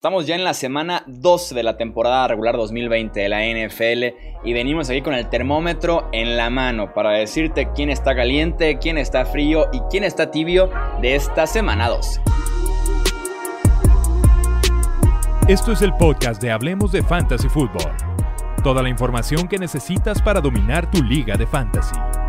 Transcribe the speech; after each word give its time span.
Estamos 0.00 0.26
ya 0.26 0.34
en 0.34 0.44
la 0.44 0.54
semana 0.54 1.02
12 1.08 1.54
de 1.54 1.62
la 1.62 1.76
temporada 1.76 2.26
regular 2.26 2.56
2020 2.56 3.20
de 3.20 3.28
la 3.28 3.42
NFL 3.42 4.46
y 4.48 4.54
venimos 4.54 4.88
aquí 4.88 5.02
con 5.02 5.12
el 5.12 5.28
termómetro 5.28 6.08
en 6.12 6.38
la 6.38 6.48
mano 6.48 6.94
para 6.94 7.10
decirte 7.10 7.68
quién 7.74 7.90
está 7.90 8.16
caliente, 8.16 8.78
quién 8.78 8.96
está 8.96 9.26
frío 9.26 9.66
y 9.74 9.80
quién 9.90 10.04
está 10.04 10.30
tibio 10.30 10.70
de 11.02 11.16
esta 11.16 11.46
semana 11.46 11.90
12. 11.90 12.18
Esto 15.48 15.72
es 15.72 15.82
el 15.82 15.92
podcast 15.92 16.40
de 16.40 16.50
Hablemos 16.50 16.92
de 16.92 17.02
Fantasy 17.02 17.50
Football. 17.50 17.92
Toda 18.64 18.82
la 18.82 18.88
información 18.88 19.48
que 19.48 19.58
necesitas 19.58 20.22
para 20.22 20.40
dominar 20.40 20.90
tu 20.90 21.02
liga 21.02 21.36
de 21.36 21.46
fantasy. 21.46 22.19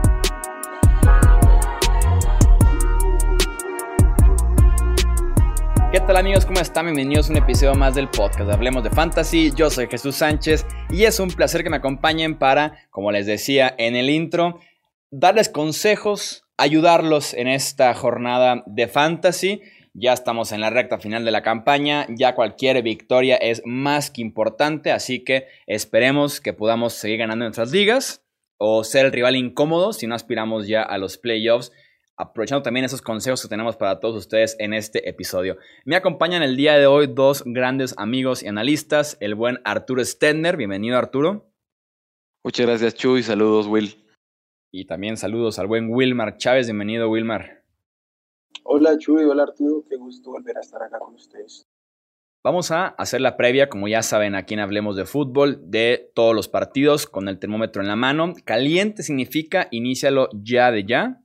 ¿Qué 5.91 5.99
tal 5.99 6.15
amigos? 6.15 6.45
¿Cómo 6.45 6.61
están? 6.61 6.85
Bienvenidos 6.85 7.27
a 7.27 7.33
un 7.33 7.39
episodio 7.39 7.75
más 7.75 7.95
del 7.95 8.07
podcast 8.07 8.49
Hablemos 8.49 8.81
de 8.81 8.89
Fantasy. 8.91 9.51
Yo 9.53 9.69
soy 9.69 9.87
Jesús 9.87 10.15
Sánchez 10.15 10.65
y 10.89 11.03
es 11.03 11.19
un 11.19 11.27
placer 11.27 11.63
que 11.63 11.69
me 11.69 11.75
acompañen 11.75 12.39
para, 12.39 12.87
como 12.91 13.11
les 13.11 13.25
decía 13.25 13.75
en 13.77 13.97
el 13.97 14.09
intro, 14.09 14.61
darles 15.09 15.49
consejos, 15.49 16.45
ayudarlos 16.55 17.33
en 17.33 17.49
esta 17.49 17.93
jornada 17.93 18.63
de 18.67 18.87
Fantasy. 18.87 19.63
Ya 19.93 20.13
estamos 20.13 20.53
en 20.53 20.61
la 20.61 20.69
recta 20.69 20.97
final 20.97 21.25
de 21.25 21.31
la 21.31 21.43
campaña, 21.43 22.07
ya 22.07 22.35
cualquier 22.35 22.81
victoria 22.83 23.35
es 23.35 23.61
más 23.65 24.11
que 24.11 24.21
importante, 24.21 24.93
así 24.93 25.25
que 25.25 25.47
esperemos 25.67 26.39
que 26.39 26.53
podamos 26.53 26.93
seguir 26.93 27.17
ganando 27.17 27.43
nuestras 27.43 27.73
ligas 27.73 28.23
o 28.55 28.85
ser 28.85 29.07
el 29.07 29.11
rival 29.11 29.35
incómodo 29.35 29.91
si 29.91 30.07
no 30.07 30.15
aspiramos 30.15 30.69
ya 30.69 30.83
a 30.83 30.97
los 30.97 31.17
playoffs 31.17 31.73
aprovechando 32.21 32.61
también 32.61 32.85
esos 32.85 33.01
consejos 33.01 33.41
que 33.41 33.47
tenemos 33.47 33.75
para 33.75 33.99
todos 33.99 34.15
ustedes 34.15 34.55
en 34.59 34.73
este 34.73 35.09
episodio. 35.09 35.57
Me 35.85 35.95
acompañan 35.95 36.43
el 36.43 36.55
día 36.55 36.77
de 36.77 36.85
hoy 36.85 37.07
dos 37.07 37.43
grandes 37.45 37.95
amigos 37.97 38.43
y 38.43 38.47
analistas, 38.47 39.17
el 39.19 39.33
buen 39.33 39.59
Arturo 39.63 40.05
Stender, 40.05 40.55
bienvenido 40.55 40.97
Arturo. 40.97 41.51
Muchas 42.43 42.67
gracias 42.67 42.93
Chuy, 42.93 43.23
saludos 43.23 43.65
Will. 43.67 44.05
Y 44.71 44.85
también 44.85 45.17
saludos 45.17 45.57
al 45.57 45.65
buen 45.65 45.89
Wilmar 45.89 46.37
Chávez, 46.37 46.67
bienvenido 46.67 47.09
Wilmar. 47.09 47.63
Hola 48.63 48.97
Chuy, 48.99 49.23
hola 49.23 49.43
Arturo, 49.43 49.83
qué 49.89 49.95
gusto 49.95 50.29
volver 50.29 50.57
a 50.57 50.61
estar 50.61 50.83
acá 50.83 50.99
con 50.99 51.15
ustedes. 51.15 51.67
Vamos 52.43 52.71
a 52.71 52.87
hacer 52.87 53.21
la 53.21 53.35
previa, 53.35 53.69
como 53.69 53.87
ya 53.87 54.03
saben, 54.03 54.35
aquí 54.35 54.53
en 54.53 54.61
Hablemos 54.61 54.95
de 54.95 55.05
Fútbol, 55.05 55.59
de 55.69 56.11
todos 56.15 56.35
los 56.35 56.47
partidos 56.47 57.05
con 57.07 57.27
el 57.27 57.39
termómetro 57.39 57.81
en 57.81 57.87
la 57.87 57.95
mano. 57.95 58.33
Caliente 58.45 59.03
significa 59.03 59.67
inícialo 59.71 60.29
ya 60.33 60.71
de 60.71 60.85
ya. 60.85 61.20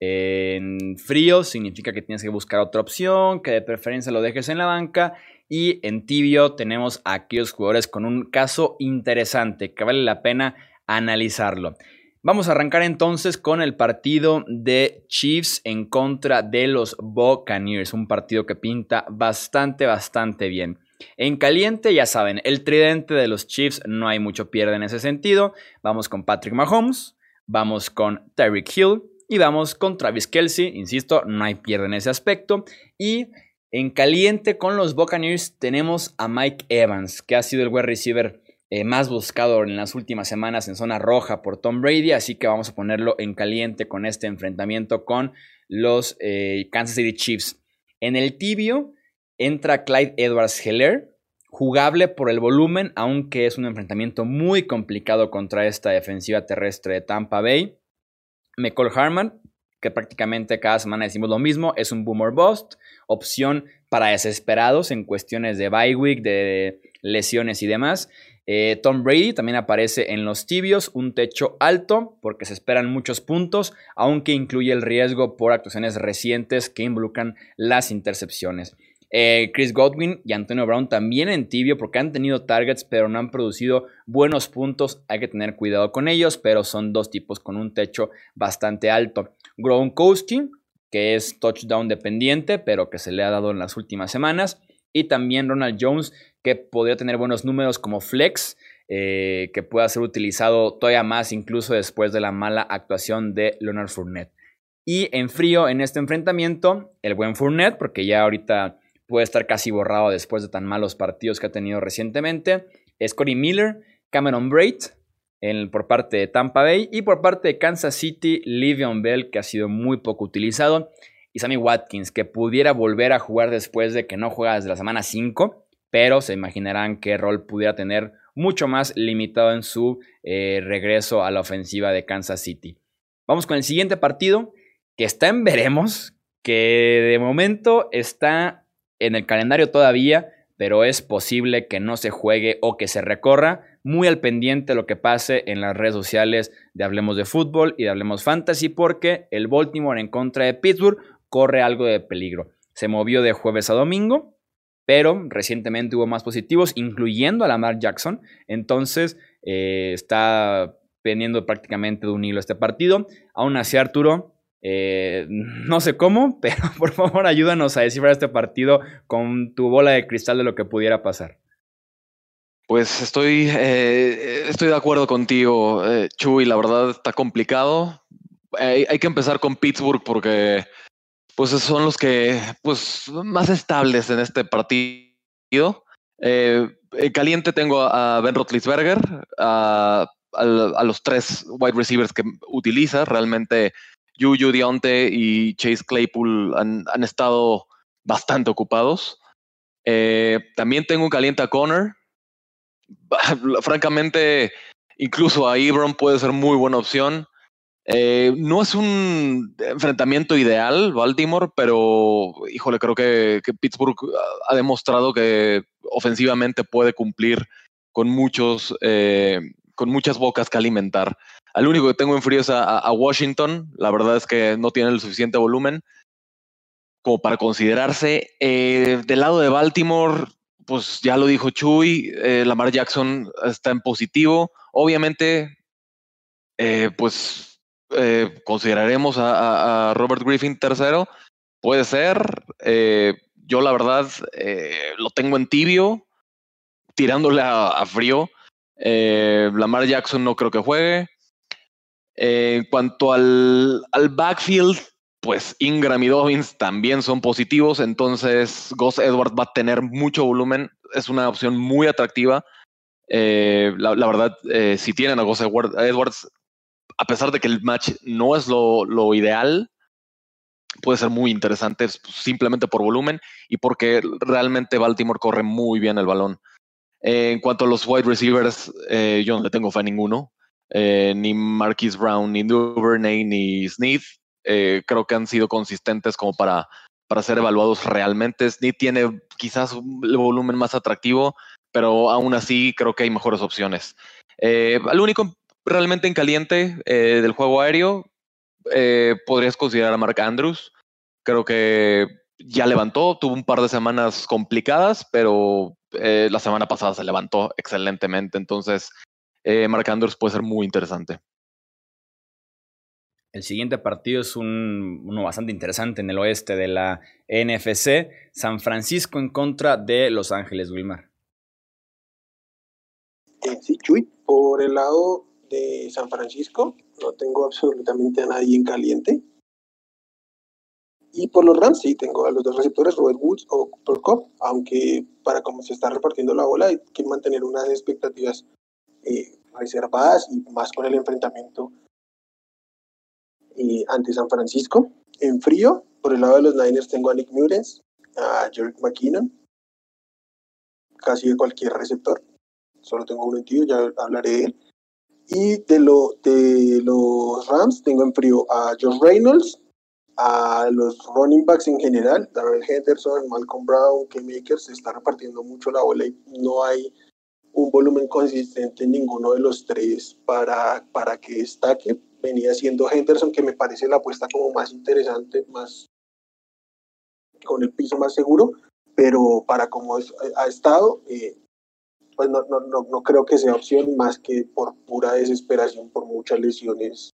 En 0.00 0.96
frío 0.96 1.42
significa 1.44 1.92
que 1.92 2.02
tienes 2.02 2.22
que 2.22 2.28
buscar 2.28 2.60
otra 2.60 2.80
opción, 2.80 3.42
que 3.42 3.50
de 3.50 3.62
preferencia 3.62 4.12
lo 4.12 4.22
dejes 4.22 4.48
en 4.48 4.58
la 4.58 4.66
banca. 4.66 5.14
Y 5.48 5.80
en 5.86 6.06
tibio 6.06 6.52
tenemos 6.52 7.00
a 7.04 7.14
aquellos 7.14 7.52
jugadores 7.52 7.88
con 7.88 8.04
un 8.04 8.30
caso 8.30 8.76
interesante 8.78 9.72
que 9.72 9.84
vale 9.84 10.02
la 10.02 10.22
pena 10.22 10.56
analizarlo. 10.86 11.74
Vamos 12.22 12.48
a 12.48 12.52
arrancar 12.52 12.82
entonces 12.82 13.38
con 13.38 13.62
el 13.62 13.76
partido 13.76 14.44
de 14.48 15.04
Chiefs 15.08 15.60
en 15.64 15.86
contra 15.86 16.42
de 16.42 16.66
los 16.66 16.96
Buccaneers, 16.98 17.92
un 17.92 18.08
partido 18.08 18.44
que 18.44 18.56
pinta 18.56 19.06
bastante, 19.08 19.86
bastante 19.86 20.48
bien. 20.48 20.78
En 21.16 21.36
caliente, 21.36 21.94
ya 21.94 22.06
saben, 22.06 22.40
el 22.42 22.64
tridente 22.64 23.14
de 23.14 23.28
los 23.28 23.46
Chiefs 23.46 23.82
no 23.86 24.08
hay 24.08 24.18
mucho 24.18 24.50
pierde 24.50 24.74
en 24.74 24.82
ese 24.82 24.98
sentido. 24.98 25.54
Vamos 25.82 26.08
con 26.08 26.24
Patrick 26.24 26.54
Mahomes, 26.54 27.16
vamos 27.46 27.88
con 27.88 28.32
Tyreek 28.34 28.76
Hill, 28.76 29.02
y 29.28 29.38
vamos 29.38 29.74
con 29.74 29.98
Travis 29.98 30.26
Kelsey, 30.26 30.72
insisto, 30.74 31.22
no 31.26 31.44
hay 31.44 31.56
pierde 31.56 31.86
en 31.86 31.94
ese 31.94 32.08
aspecto. 32.08 32.64
Y 32.96 33.28
en 33.70 33.90
caliente 33.90 34.56
con 34.56 34.76
los 34.76 34.94
Buccaneers 34.94 35.58
tenemos 35.58 36.14
a 36.16 36.28
Mike 36.28 36.64
Evans, 36.70 37.20
que 37.20 37.36
ha 37.36 37.42
sido 37.42 37.62
el 37.62 37.68
wide 37.68 37.82
receiver 37.82 38.40
eh, 38.70 38.84
más 38.84 39.08
buscado 39.08 39.62
en 39.62 39.76
las 39.76 39.94
últimas 39.94 40.28
semanas 40.28 40.68
en 40.68 40.76
zona 40.76 40.98
roja 40.98 41.42
por 41.42 41.58
Tom 41.58 41.80
Brady, 41.80 42.12
así 42.12 42.34
que 42.34 42.46
vamos 42.46 42.70
a 42.70 42.74
ponerlo 42.74 43.14
en 43.18 43.34
caliente 43.34 43.86
con 43.86 44.06
este 44.06 44.26
enfrentamiento 44.26 45.04
con 45.04 45.32
los 45.68 46.16
eh, 46.20 46.68
Kansas 46.72 46.96
City 46.96 47.14
Chiefs. 47.14 47.62
En 48.00 48.16
el 48.16 48.38
tibio 48.38 48.92
entra 49.38 49.84
Clyde 49.84 50.14
Edwards 50.16 50.66
Heller, 50.66 51.14
jugable 51.50 52.08
por 52.08 52.30
el 52.30 52.40
volumen, 52.40 52.92
aunque 52.94 53.46
es 53.46 53.58
un 53.58 53.66
enfrentamiento 53.66 54.24
muy 54.24 54.66
complicado 54.66 55.30
contra 55.30 55.66
esta 55.66 55.90
defensiva 55.90 56.46
terrestre 56.46 56.94
de 56.94 57.00
Tampa 57.00 57.40
Bay. 57.40 57.77
McCall 58.58 58.90
Harman, 58.94 59.40
que 59.80 59.90
prácticamente 59.90 60.60
cada 60.60 60.78
semana 60.78 61.04
decimos 61.04 61.30
lo 61.30 61.38
mismo, 61.38 61.72
es 61.76 61.92
un 61.92 62.04
boomer 62.04 62.32
bust, 62.32 62.74
opción 63.06 63.66
para 63.88 64.08
desesperados 64.08 64.90
en 64.90 65.04
cuestiones 65.04 65.56
de 65.56 65.68
bye 65.68 65.94
week, 65.94 66.22
de 66.22 66.80
lesiones 67.00 67.62
y 67.62 67.66
demás. 67.66 68.10
Eh, 68.50 68.80
Tom 68.82 69.04
Brady 69.04 69.34
también 69.34 69.56
aparece 69.56 70.12
en 70.12 70.24
los 70.24 70.46
tibios, 70.46 70.90
un 70.94 71.14
techo 71.14 71.58
alto 71.60 72.16
porque 72.22 72.46
se 72.46 72.54
esperan 72.54 72.90
muchos 72.90 73.20
puntos, 73.20 73.74
aunque 73.94 74.32
incluye 74.32 74.72
el 74.72 74.80
riesgo 74.80 75.36
por 75.36 75.52
actuaciones 75.52 75.96
recientes 75.96 76.70
que 76.70 76.82
involucran 76.82 77.36
las 77.56 77.90
intercepciones. 77.90 78.74
Eh, 79.10 79.50
Chris 79.54 79.72
Godwin 79.72 80.20
y 80.24 80.34
Antonio 80.34 80.66
Brown 80.66 80.88
también 80.88 81.30
en 81.30 81.48
tibio 81.48 81.78
porque 81.78 81.98
han 81.98 82.12
tenido 82.12 82.44
targets 82.44 82.84
pero 82.84 83.08
no 83.08 83.18
han 83.18 83.30
producido 83.30 83.86
buenos 84.06 84.48
puntos. 84.48 85.02
Hay 85.08 85.20
que 85.20 85.28
tener 85.28 85.56
cuidado 85.56 85.92
con 85.92 86.08
ellos, 86.08 86.36
pero 86.36 86.64
son 86.64 86.92
dos 86.92 87.10
tipos 87.10 87.40
con 87.40 87.56
un 87.56 87.72
techo 87.72 88.10
bastante 88.34 88.90
alto. 88.90 89.34
Gronkowski, 89.56 90.50
que 90.90 91.14
es 91.14 91.38
touchdown 91.40 91.88
dependiente, 91.88 92.58
pero 92.58 92.90
que 92.90 92.98
se 92.98 93.12
le 93.12 93.22
ha 93.22 93.30
dado 93.30 93.50
en 93.50 93.58
las 93.58 93.76
últimas 93.76 94.10
semanas. 94.10 94.60
Y 94.92 95.04
también 95.04 95.48
Ronald 95.48 95.78
Jones, 95.80 96.12
que 96.42 96.56
podría 96.56 96.96
tener 96.96 97.16
buenos 97.16 97.44
números 97.44 97.78
como 97.78 98.00
flex, 98.00 98.56
eh, 98.88 99.50
que 99.52 99.62
pueda 99.62 99.88
ser 99.88 100.02
utilizado 100.02 100.74
todavía 100.78 101.02
más 101.02 101.32
incluso 101.32 101.74
después 101.74 102.10
de 102.10 102.20
la 102.20 102.32
mala 102.32 102.62
actuación 102.62 103.34
de 103.34 103.58
Leonard 103.60 103.88
Fournette. 103.88 104.32
Y 104.86 105.10
en 105.12 105.28
frío 105.28 105.68
en 105.68 105.82
este 105.82 105.98
enfrentamiento, 105.98 106.94
el 107.02 107.14
buen 107.14 107.36
Fournette, 107.36 107.76
porque 107.76 108.06
ya 108.06 108.22
ahorita 108.22 108.78
puede 109.08 109.24
estar 109.24 109.46
casi 109.46 109.72
borrado 109.72 110.10
después 110.10 110.42
de 110.42 110.48
tan 110.48 110.64
malos 110.64 110.94
partidos 110.94 111.40
que 111.40 111.46
ha 111.46 111.52
tenido 111.52 111.80
recientemente. 111.80 112.66
Es 112.98 113.16
Miller, 113.18 113.80
Cameron 114.10 114.50
Braid 114.50 114.76
por 115.70 115.86
parte 115.86 116.16
de 116.16 116.26
Tampa 116.26 116.62
Bay 116.62 116.88
y 116.92 117.02
por 117.02 117.20
parte 117.20 117.48
de 117.48 117.58
Kansas 117.58 117.94
City, 117.94 118.42
Livion 118.44 119.02
Bell, 119.02 119.30
que 119.30 119.38
ha 119.38 119.42
sido 119.42 119.68
muy 119.68 119.98
poco 119.98 120.24
utilizado, 120.24 120.90
y 121.32 121.38
Sammy 121.38 121.56
Watkins, 121.56 122.10
que 122.10 122.24
pudiera 122.24 122.72
volver 122.72 123.12
a 123.12 123.18
jugar 123.18 123.50
después 123.50 123.94
de 123.94 124.06
que 124.06 124.16
no 124.16 124.30
juega 124.30 124.56
desde 124.56 124.68
la 124.68 124.76
semana 124.76 125.02
5, 125.02 125.66
pero 125.90 126.20
se 126.20 126.34
imaginarán 126.34 126.98
qué 126.98 127.16
rol 127.16 127.46
pudiera 127.46 127.74
tener 127.74 128.12
mucho 128.34 128.68
más 128.68 128.92
limitado 128.96 129.52
en 129.52 129.62
su 129.62 130.00
eh, 130.22 130.60
regreso 130.62 131.24
a 131.24 131.30
la 131.30 131.40
ofensiva 131.40 131.92
de 131.92 132.04
Kansas 132.04 132.42
City. 132.42 132.78
Vamos 133.26 133.46
con 133.46 133.56
el 133.56 133.62
siguiente 133.62 133.96
partido, 133.96 134.52
que 134.96 135.04
está 135.04 135.28
en 135.28 135.44
veremos, 135.44 136.14
que 136.42 137.08
de 137.10 137.18
momento 137.18 137.88
está 137.92 138.66
en 138.98 139.14
el 139.14 139.26
calendario 139.26 139.70
todavía, 139.70 140.32
pero 140.56 140.84
es 140.84 141.02
posible 141.02 141.68
que 141.68 141.80
no 141.80 141.96
se 141.96 142.10
juegue 142.10 142.58
o 142.62 142.76
que 142.76 142.88
se 142.88 143.00
recorra. 143.00 143.62
Muy 143.84 144.08
al 144.08 144.18
pendiente 144.18 144.74
lo 144.74 144.86
que 144.86 144.96
pase 144.96 145.44
en 145.46 145.60
las 145.60 145.76
redes 145.76 145.94
sociales 145.94 146.52
de 146.74 146.84
Hablemos 146.84 147.16
de 147.16 147.24
Fútbol 147.24 147.74
y 147.78 147.84
de 147.84 147.90
Hablemos 147.90 148.24
Fantasy, 148.24 148.68
porque 148.68 149.28
el 149.30 149.46
Baltimore 149.46 150.00
en 150.00 150.08
contra 150.08 150.44
de 150.44 150.54
Pittsburgh 150.54 150.98
corre 151.28 151.62
algo 151.62 151.86
de 151.86 152.00
peligro. 152.00 152.50
Se 152.74 152.88
movió 152.88 153.22
de 153.22 153.32
jueves 153.32 153.70
a 153.70 153.74
domingo, 153.74 154.36
pero 154.84 155.26
recientemente 155.28 155.96
hubo 155.96 156.06
más 156.06 156.24
positivos, 156.24 156.72
incluyendo 156.74 157.44
a 157.44 157.48
Lamar 157.48 157.78
Jackson. 157.78 158.20
Entonces 158.46 159.16
eh, 159.42 159.92
está 159.94 160.76
pendiendo 161.02 161.46
prácticamente 161.46 162.06
de 162.06 162.12
un 162.12 162.24
hilo 162.24 162.40
este 162.40 162.54
partido. 162.54 163.06
Aún 163.34 163.56
así, 163.56 163.76
Arturo, 163.76 164.34
eh, 164.62 165.26
no 165.28 165.80
sé 165.80 165.96
cómo, 165.96 166.38
pero 166.42 166.56
por 166.78 166.92
favor 166.92 167.26
ayúdanos 167.26 167.76
a 167.76 167.82
descifrar 167.82 168.12
este 168.12 168.28
partido 168.28 168.80
con 169.06 169.54
tu 169.54 169.68
bola 169.68 169.92
de 169.92 170.06
cristal 170.06 170.38
de 170.38 170.44
lo 170.44 170.54
que 170.54 170.64
pudiera 170.64 171.02
pasar. 171.02 171.38
Pues 172.66 173.00
estoy, 173.00 173.48
eh, 173.48 174.44
estoy 174.48 174.68
de 174.68 174.76
acuerdo 174.76 175.06
contigo, 175.06 175.86
eh, 175.86 176.10
Chuy. 176.18 176.44
La 176.44 176.56
verdad 176.56 176.90
está 176.90 177.14
complicado. 177.14 178.02
Hay, 178.58 178.98
que 178.98 179.06
empezar 179.06 179.40
con 179.40 179.56
Pittsburgh 179.56 180.02
porque 180.04 180.66
pues 181.34 181.50
son 181.50 181.84
los 181.84 181.96
que 181.96 182.38
pues 182.62 183.08
más 183.08 183.48
estables 183.48 184.10
en 184.10 184.18
este 184.18 184.44
partido. 184.44 185.84
caliente 187.14 187.52
tengo 187.54 187.82
a 187.82 188.20
Ben 188.20 188.34
Roethlisberger, 188.34 188.98
a, 189.38 190.06
a, 190.34 190.84
los 190.84 191.02
tres 191.02 191.46
wide 191.48 191.76
receivers 191.76 192.12
que 192.12 192.22
utiliza. 192.48 193.06
Realmente 193.06 193.72
Juju 194.18 194.52
Dionte 194.52 195.08
y 195.12 195.54
Chase 195.54 195.84
Claypool 195.84 196.54
han, 196.56 196.84
estado 197.02 197.66
bastante 198.04 198.50
ocupados. 198.50 199.18
Eh, 199.84 200.40
también 200.56 200.84
tengo 200.84 201.04
un 201.04 201.10
caliente 201.10 201.42
a 201.42 201.48
Connor. 201.48 201.94
Francamente, 203.62 204.52
incluso 204.96 205.48
a 205.48 205.58
Ebron 205.58 205.94
puede 205.94 206.18
ser 206.18 206.32
muy 206.32 206.56
buena 206.56 206.78
opción. 206.78 207.26
Eh, 207.90 208.34
no 208.36 208.60
es 208.60 208.74
un 208.74 209.54
enfrentamiento 209.58 210.36
ideal, 210.36 210.92
Baltimore, 210.92 211.48
pero 211.56 212.34
híjole, 212.52 212.78
creo 212.78 212.94
que, 212.94 213.40
Pittsburgh 213.60 213.96
ha 214.46 214.54
demostrado 214.54 215.14
que 215.14 215.62
ofensivamente 215.90 216.64
puede 216.64 216.92
cumplir 216.92 217.48
con 217.92 218.10
muchos, 218.10 218.76
eh, 218.82 219.40
con 219.74 219.88
muchas 219.88 220.18
bocas 220.18 220.50
que 220.50 220.58
alimentar. 220.58 221.16
Al 221.58 221.66
único 221.66 221.88
que 221.88 221.94
tengo 221.94 222.14
en 222.14 222.22
frío 222.22 222.40
es 222.40 222.50
a, 222.50 222.92
Washington. 222.92 223.68
La 223.76 223.90
verdad 223.90 224.16
es 224.16 224.26
que 224.26 224.56
no 224.56 224.70
tiene 224.70 224.90
el 224.90 225.00
suficiente 225.00 225.38
volumen 225.38 225.82
como 227.02 227.20
para 227.20 227.36
considerarse. 227.36 228.30
Eh, 228.38 229.02
del 229.04 229.20
lado 229.20 229.40
de 229.40 229.48
Baltimore, 229.48 230.26
pues 230.66 231.00
ya 231.00 231.16
lo 231.16 231.26
dijo 231.26 231.50
Chuy, 231.50 232.12
Lamar 232.44 232.70
Jackson 232.70 233.28
está 233.44 233.70
en 233.70 233.80
positivo. 233.80 234.52
Obviamente, 234.72 235.58
pues 236.96 237.48
eh, 237.90 238.40
consideraremos 238.44 239.16
a, 239.18 239.92
Robert 239.96 240.22
Griffin 240.22 240.58
tercero. 240.58 241.08
Puede 241.60 241.84
ser. 241.84 242.44
Eh, 242.60 243.14
yo 243.46 243.60
la 243.62 243.72
verdad 243.72 244.06
eh, 244.32 244.92
lo 244.98 245.10
tengo 245.10 245.36
en 245.36 245.48
tibio, 245.48 246.06
tirándole 246.94 247.42
a, 247.42 247.84
frío. 247.86 248.30
Lamar 248.76 249.86
Jackson 249.86 250.22
no 250.22 250.36
creo 250.36 250.50
que 250.50 250.58
juegue. 250.58 251.08
En 252.20 252.64
cuanto 252.64 253.12
al, 253.12 253.84
backfield, 254.10 254.76
pues 255.20 255.54
Ingram 255.60 256.02
y 256.02 256.08
Dobbins 256.08 256.58
también 256.58 257.02
son 257.02 257.20
positivos, 257.20 257.80
entonces 257.80 258.74
Gus 258.76 258.98
Edwards 258.98 259.34
va 259.38 259.44
a 259.44 259.52
tener 259.54 259.82
mucho 259.82 260.24
volumen, 260.24 260.70
es 260.94 261.08
una 261.08 261.28
opción 261.28 261.56
muy 261.56 261.86
atractiva. 261.86 262.44
la, 263.08 263.94
la, 263.94 264.06
verdad, 264.06 264.36
si 264.76 264.92
tienen 264.92 265.20
a 265.20 265.22
Gus 265.22 265.40
Edwards, 265.40 266.28
a 266.98 267.04
pesar 267.04 267.30
de 267.30 267.40
que 267.40 267.46
el 267.46 267.62
match 267.62 267.92
no 268.02 268.34
es 268.34 268.48
lo, 268.48 269.14
ideal, 269.14 269.70
puede 270.82 270.98
ser 270.98 271.10
muy 271.10 271.30
interesante 271.30 271.88
simplemente 271.88 272.66
por 272.66 272.82
volumen 272.82 273.20
y 273.48 273.56
porque 273.56 274.02
realmente 274.20 274.78
Baltimore 274.78 275.20
corre 275.20 275.44
muy 275.44 275.78
bien 275.78 275.98
el 275.98 276.06
balón. 276.06 276.40
en 277.00 277.40
cuanto 277.40 277.64
a 277.64 277.68
los 277.68 277.86
wide 277.86 278.02
receivers, 278.02 278.72
eh, 278.90 279.22
yo 279.24 279.36
no 279.36 279.44
le 279.44 279.50
tengo 279.50 279.70
fe 279.70 279.80
a 279.80 279.84
ninguno. 279.84 280.32
Eh, 280.70 281.12
ni 281.16 281.34
Marquise 281.34 281.96
Brown, 281.96 282.32
ni 282.32 282.42
Duvernay, 282.42 283.24
ni 283.24 283.68
Smith. 283.68 284.02
Eh, 284.44 284.82
creo 284.86 285.06
que 285.06 285.14
han 285.14 285.26
sido 285.26 285.48
consistentes 285.48 286.16
como 286.16 286.34
para, 286.34 286.68
para 287.06 287.22
ser 287.22 287.38
evaluados 287.38 287.84
realmente. 287.84 288.50
Smith 288.50 288.76
tiene 288.78 289.20
quizás 289.36 289.72
el 289.72 290.16
volumen 290.16 290.56
más 290.56 290.74
atractivo, 290.74 291.34
pero 291.72 292.10
aún 292.10 292.34
así 292.34 292.74
creo 292.76 292.94
que 292.94 293.04
hay 293.04 293.10
mejores 293.10 293.40
opciones. 293.40 293.94
el 294.38 295.00
único 295.00 295.34
realmente 295.68 296.08
en 296.08 296.14
caliente 296.14 296.78
eh, 296.84 297.20
del 297.22 297.32
juego 297.32 297.60
aéreo, 297.60 298.04
eh, 298.72 299.16
podrías 299.26 299.56
considerar 299.56 299.92
a 299.92 299.96
Mark 299.96 300.20
Andrews. 300.20 300.72
Creo 301.24 301.44
que 301.44 302.06
ya 302.38 302.66
levantó, 302.66 303.18
tuvo 303.18 303.34
un 303.34 303.44
par 303.44 303.60
de 303.60 303.68
semanas 303.68 304.26
complicadas, 304.26 305.06
pero 305.12 305.76
eh, 305.92 306.28
la 306.30 306.38
semana 306.38 306.66
pasada 306.66 306.94
se 306.94 307.04
levantó 307.04 307.52
excelentemente. 307.56 308.38
Entonces, 308.38 308.90
Mark 309.68 309.88
Andrews 309.90 310.16
puede 310.16 310.32
ser 310.32 310.42
muy 310.42 310.66
interesante. 310.66 311.20
El 313.32 313.42
siguiente 313.42 313.78
partido 313.78 314.20
es 314.22 314.36
un, 314.36 315.02
uno 315.06 315.22
bastante 315.22 315.52
interesante 315.52 316.00
en 316.00 316.10
el 316.10 316.18
oeste 316.18 316.56
de 316.56 316.68
la 316.68 317.00
NFC. 317.28 318.10
San 318.32 318.58
Francisco 318.58 319.18
en 319.18 319.28
contra 319.28 319.76
de 319.76 320.10
Los 320.10 320.32
Ángeles, 320.32 320.70
Wilmar. 320.70 321.10
Sí, 323.62 323.76
Chuy, 323.82 324.02
por 324.24 324.62
el 324.62 324.74
lado 324.74 325.26
de 325.48 325.88
San 325.90 326.08
Francisco, 326.08 326.76
no 327.00 327.12
tengo 327.12 327.44
absolutamente 327.46 328.22
a 328.22 328.26
nadie 328.26 328.56
en 328.56 328.64
caliente. 328.64 329.22
Y 331.12 331.28
por 331.28 331.44
los 331.44 331.56
Rams 331.56 331.80
sí, 331.80 331.94
tengo 331.94 332.26
a 332.26 332.30
los 332.30 332.42
dos 332.42 332.56
receptores, 332.56 332.96
Robert 332.96 333.18
Woods 333.20 333.46
o 333.48 333.70
Cooper 333.70 334.02
Cup, 334.02 334.32
aunque 334.40 335.06
para 335.24 335.42
cómo 335.42 335.62
se 335.62 335.72
está 335.72 335.90
repartiendo 335.90 336.34
la 336.34 336.44
bola 336.44 336.66
hay 336.66 336.78
que 336.92 337.02
mantener 337.04 337.44
unas 337.44 337.68
expectativas 337.70 338.44
eh, 339.04 339.38
reservadas 339.58 340.28
y 340.30 340.40
más 340.52 340.70
con 340.72 340.86
el 340.86 340.94
enfrentamiento 340.94 341.72
eh, 343.56 343.84
ante 343.88 344.12
San 344.12 344.28
Francisco. 344.28 344.90
En 345.20 345.40
frío, 345.40 345.84
por 346.00 346.14
el 346.14 346.20
lado 346.20 346.36
de 346.36 346.42
los 346.42 346.54
Niners 346.54 346.88
tengo 346.88 347.10
a 347.10 347.14
Nick 347.14 347.30
Murens, 347.32 347.82
a 348.16 348.48
Jerry 348.52 348.72
McKinnon, 348.80 349.32
casi 350.96 351.28
de 351.28 351.36
cualquier 351.36 351.72
receptor. 351.72 352.22
Solo 352.80 353.04
tengo 353.04 353.24
uno 353.24 353.38
en 353.38 353.44
tío, 353.44 353.64
ya 353.64 353.92
hablaré 353.96 354.30
de 354.30 354.44
él. 354.44 354.56
Y 355.30 355.62
de, 355.64 355.78
lo, 355.78 356.14
de 356.22 356.80
los 356.82 357.46
Rams 357.48 357.82
tengo 357.82 358.02
en 358.02 358.14
frío 358.14 358.46
a 358.50 358.74
Josh 358.80 358.98
Reynolds, 359.02 359.60
a 360.16 360.68
los 360.72 360.98
running 361.14 361.44
backs 361.44 361.68
en 361.68 361.78
general, 361.78 362.28
Darrell 362.32 362.64
Henderson, 362.66 363.28
Malcolm 363.28 363.66
Brown, 363.66 364.06
K 364.06 364.20
Makers, 364.22 364.64
se 364.64 364.72
está 364.72 364.92
repartiendo 364.92 365.42
mucho 365.42 365.70
la 365.70 365.82
bola 365.82 366.06
y 366.06 366.16
no 366.26 366.64
hay 366.64 366.92
un 367.52 367.70
volumen 367.70 368.08
consistente 368.08 368.84
en 368.84 368.92
ninguno 368.92 369.32
de 369.32 369.40
los 369.40 369.64
tres 369.64 370.16
para, 370.24 370.86
para 370.92 371.18
que 371.18 371.36
destaque. 371.36 371.98
Venía 372.20 372.52
siendo 372.54 372.90
Henderson, 372.90 373.32
que 373.32 373.42
me 373.42 373.52
parece 373.52 373.86
la 373.86 373.96
apuesta 373.96 374.26
como 374.32 374.52
más 374.52 374.72
interesante, 374.72 375.44
más 375.48 375.86
con 377.44 377.62
el 377.62 377.72
piso 377.72 377.96
más 377.96 378.14
seguro, 378.14 378.52
pero 378.94 379.44
para 379.46 379.68
como 379.68 379.96
ha 379.96 380.46
estado, 380.46 381.02
eh, 381.08 381.38
pues 382.16 382.28
no, 382.28 382.42
no, 382.50 382.60
no, 382.60 382.86
no 382.90 383.02
creo 383.02 383.24
que 383.24 383.38
sea 383.38 383.54
opción 383.54 383.96
más 383.96 384.18
que 384.18 384.44
por 384.44 384.74
pura 384.86 385.12
desesperación, 385.12 385.88
por 385.90 386.04
muchas 386.06 386.40
lesiones. 386.40 387.12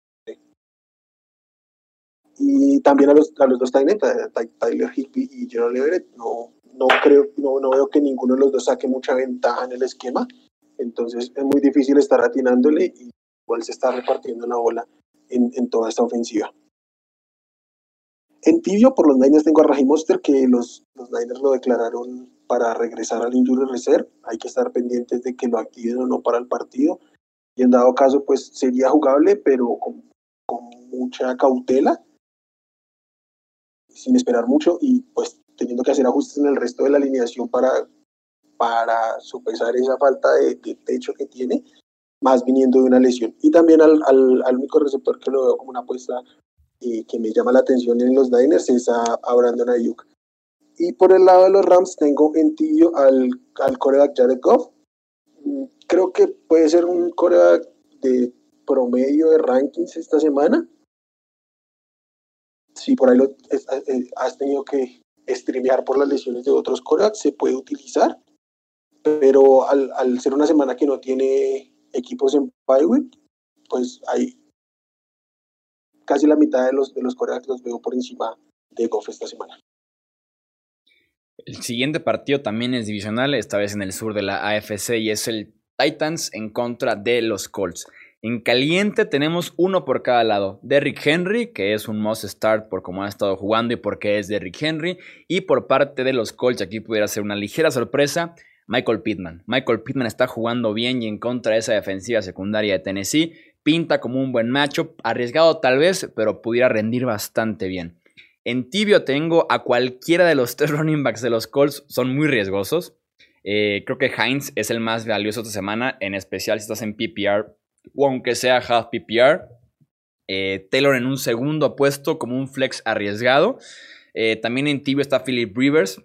Y 2.41 2.81
también 2.81 3.11
a 3.11 3.15
los, 3.15 3.33
a 3.39 3.47
los 3.47 3.59
dos 3.59 3.73
Tyler 3.73 4.91
Higby 4.95 5.29
y 5.31 5.49
Gerald 5.49 5.77
Everett, 5.77 6.09
no, 6.17 6.53
no 6.79 6.87
creo, 7.03 7.27
no, 7.37 7.61
no 7.61 7.71
veo 7.71 7.89
que 7.89 8.01
ninguno 8.01 8.35
de 8.35 8.41
los 8.41 8.53
dos 8.53 8.65
saque 8.65 8.89
mucha 8.89 9.15
ventaja 9.15 9.65
en 9.65 9.73
el 9.73 9.83
esquema. 9.83 10.27
Entonces 10.79 11.33
es 11.35 11.45
muy 11.45 11.61
difícil 11.61 11.99
estar 11.99 12.21
atinándole 12.21 12.87
y 12.87 13.11
igual 13.47 13.63
se 13.63 13.73
está 13.73 13.91
repartiendo 13.91 14.47
la 14.47 14.57
bola 14.57 14.87
en, 15.29 15.51
en 15.55 15.69
toda 15.69 15.89
esta 15.89 16.03
ofensiva. 16.03 16.53
En 18.43 18.63
tibio, 18.63 18.95
por 18.95 19.09
los 19.09 19.19
Niners 19.19 19.45
tengo 19.45 19.63
a 19.63 19.65
Raheem 19.65 19.89
Monster, 19.89 20.21
que 20.21 20.47
los, 20.47 20.85
los 20.95 21.11
Niners 21.11 21.41
lo 21.41 21.51
declararon 21.51 22.31
para 22.47 22.73
regresar 22.75 23.23
al 23.23 23.35
injury 23.35 23.67
reserve. 23.71 24.09
Hay 24.23 24.39
que 24.39 24.49
estar 24.49 24.71
pendientes 24.71 25.23
de 25.23 25.35
que 25.37 25.49
lo 25.49 25.59
activen 25.59 25.99
o 25.99 26.07
no 26.07 26.23
para 26.23 26.39
el 26.39 26.47
partido. 26.47 27.01
Y 27.57 27.63
en 27.63 27.71
dado 27.71 27.95
caso, 27.95 28.25
pues 28.25 28.47
sería 28.55 28.89
jugable, 28.89 29.37
pero 29.37 29.79
con, 29.79 30.09
mucha 30.89 31.37
cautela, 31.37 32.03
sin 33.89 34.17
esperar 34.17 34.47
mucho 34.47 34.79
y 34.81 35.03
pues 35.03 35.41
teniendo 35.59 35.83
que 35.83 35.91
hacer 35.91 36.07
ajustes 36.07 36.39
en 36.39 36.47
el 36.47 36.57
resto 36.57 36.85
de 36.85 36.91
la 36.91 36.97
alineación 36.97 37.49
para, 37.49 37.71
para 38.57 39.21
sopesar 39.21 39.77
esa 39.77 39.99
falta 39.99 40.33
de, 40.35 40.55
techo 40.87 41.13
que 41.13 41.27
tiene, 41.27 41.63
más 42.23 42.45
viniendo 42.45 42.79
de 42.79 42.85
una 42.87 43.01
lesión. 43.01 43.35
Y 43.43 43.51
también 43.51 43.83
al, 43.83 44.01
al, 44.07 44.57
único 44.57 44.79
receptor 44.79 45.19
que 45.19 45.31
lo 45.31 45.45
veo 45.45 45.57
como 45.59 45.71
una 45.71 45.81
apuesta 45.81 46.23
y 46.81 47.05
que 47.05 47.19
me 47.19 47.33
llama 47.33 47.53
la 47.53 47.59
atención 47.61 48.01
en 48.01 48.15
los 48.15 48.31
Niners 48.31 48.71
es 48.71 48.89
a, 48.89 49.03
a 49.23 49.35
Brandon 49.35 49.69
Ayuk. 49.69 50.07
Y 50.79 50.93
por 50.93 51.13
el 51.13 51.25
lado 51.25 51.45
de 51.45 51.51
los 51.51 51.65
Rams 51.65 51.97
tengo 51.97 52.33
en 52.37 52.55
tibio 52.55 52.97
al, 52.97 53.29
al 53.61 53.79
coreback 53.79 54.17
Jared 54.17 54.39
Goff. 54.41 54.69
Mm, 55.45 55.65
creo 55.89 56.13
que 56.13 56.29
puede 56.29 56.69
ser 56.69 56.85
un 56.85 57.11
coreback 57.11 57.69
de 58.01 58.33
promedio 58.65 59.31
de 59.31 59.39
rankings 59.39 59.97
esta 59.97 60.21
semana. 60.21 60.69
Si 62.75 62.95
por 62.95 63.11
ahí 63.11 63.19
lo, 63.19 63.25
eh, 63.25 63.61
eh, 63.89 64.11
has 64.17 64.39
tenido 64.39 64.65
que 64.65 65.03
streamear 65.29 65.85
por 65.85 65.99
las 65.99 66.09
lesiones 66.09 66.45
de 66.45 66.51
otros 66.51 66.81
corebacks, 66.81 67.21
se 67.21 67.33
puede 67.33 67.55
utilizar. 67.55 68.19
Pero 69.03 69.69
al, 69.69 69.91
al 69.93 70.21
ser 70.21 70.35
una 70.35 70.47
semana 70.47 70.77
que 70.77 70.87
no 70.87 70.99
tiene 70.99 71.73
equipos 71.93 72.35
en 72.35 72.53
bye 72.67 72.87
pues 73.69 74.01
hay 74.09 74.39
casi 76.05 76.27
la 76.27 76.37
mitad 76.37 76.67
de 76.67 76.73
los, 76.73 76.95
de 76.95 77.03
los 77.03 77.15
corebacks 77.15 77.49
los 77.49 77.63
veo 77.63 77.81
por 77.81 77.95
encima 77.95 78.37
de 78.71 78.87
Goff 78.87 79.09
esta 79.09 79.27
semana. 79.27 79.61
El 81.45 81.57
siguiente 81.63 82.01
partido 82.01 82.43
también 82.43 82.75
es 82.75 82.87
divisional, 82.87 83.35
esta 83.35 83.59
vez 83.59 83.75
en 83.75 83.83
el 83.83 83.93
sur 83.93 84.15
de 84.15 84.23
la 84.23 84.49
AFC 84.49 84.97
y 84.99 85.11
es 85.11 85.29
el 85.29 85.55
Titans 85.79 86.33
en 86.35 86.51
contra 86.51 86.97
de 86.97 87.23
los 87.23 87.49
Colts. 87.49 87.87
En 88.21 88.41
caliente 88.41 89.05
tenemos 89.05 89.55
uno 89.57 89.85
por 89.85 90.03
cada 90.03 90.25
lado. 90.25 90.59
Derrick 90.65 91.07
Henry, 91.07 91.53
que 91.53 91.73
es 91.73 91.87
un 91.87 92.01
must 92.01 92.25
start 92.25 92.69
por 92.69 92.83
cómo 92.83 93.05
ha 93.05 93.09
estado 93.09 93.37
jugando 93.37 93.75
y 93.75 93.77
porque 93.77 94.19
es 94.19 94.27
Derrick 94.27 94.61
Henry. 94.61 94.99
Y 95.29 95.43
por 95.43 95.69
parte 95.69 96.03
de 96.03 96.13
los 96.13 96.33
Colts, 96.33 96.61
aquí 96.61 96.81
pudiera 96.81 97.07
ser 97.07 97.23
una 97.23 97.37
ligera 97.37 97.71
sorpresa, 97.71 98.35
Michael 98.67 99.03
Pittman. 99.03 99.45
Michael 99.47 99.83
Pittman 99.83 100.09
está 100.09 100.27
jugando 100.27 100.75
bien 100.75 101.01
y 101.01 101.07
en 101.07 101.19
contra 101.19 101.53
de 101.53 101.61
esa 101.61 101.75
defensiva 101.75 102.21
secundaria 102.21 102.73
de 102.73 102.81
Tennessee. 102.81 103.35
Pinta 103.63 104.01
como 104.01 104.21
un 104.21 104.33
buen 104.33 104.51
macho, 104.51 104.97
arriesgado 105.05 105.61
tal 105.61 105.79
vez, 105.79 106.11
pero 106.17 106.43
pudiera 106.43 106.69
rendir 106.69 107.05
bastante 107.05 107.69
bien. 107.69 108.01
En 108.43 108.69
tibio 108.69 109.05
tengo 109.05 109.47
a 109.49 109.63
cualquiera 109.63 110.27
de 110.27 110.35
los 110.35 110.57
tres 110.57 110.73
running 110.73 111.05
backs 111.05 111.23
de 111.23 111.31
los 111.31 111.47
Colts, 111.47 111.85
son 111.87 112.17
muy 112.17 112.27
riesgosos. 112.27 112.97
Eh, 113.45 113.85
creo 113.87 113.97
que 113.97 114.11
Heinz 114.11 114.51
es 114.57 114.73
el 114.73 114.81
más 114.81 115.07
valioso 115.07 115.43
esta 115.43 115.53
semana, 115.53 115.97
en 116.01 116.15
especial 116.15 116.59
si 116.59 116.65
estás 116.65 116.83
en 116.83 116.97
PPR 116.97 117.55
o 117.95 118.07
aunque 118.07 118.35
sea 118.35 118.59
half 118.59 118.89
PPR. 118.91 119.49
Eh, 120.29 120.69
Taylor 120.71 120.95
en 120.95 121.07
un 121.07 121.17
segundo 121.17 121.75
puesto 121.75 122.19
como 122.19 122.37
un 122.37 122.49
flex 122.49 122.83
arriesgado. 122.85 123.59
Eh, 124.15 124.37
también 124.37 124.67
en 124.67 124.83
tibio 124.83 125.03
está 125.03 125.25
Philip 125.25 125.57
Rivers. 125.57 126.03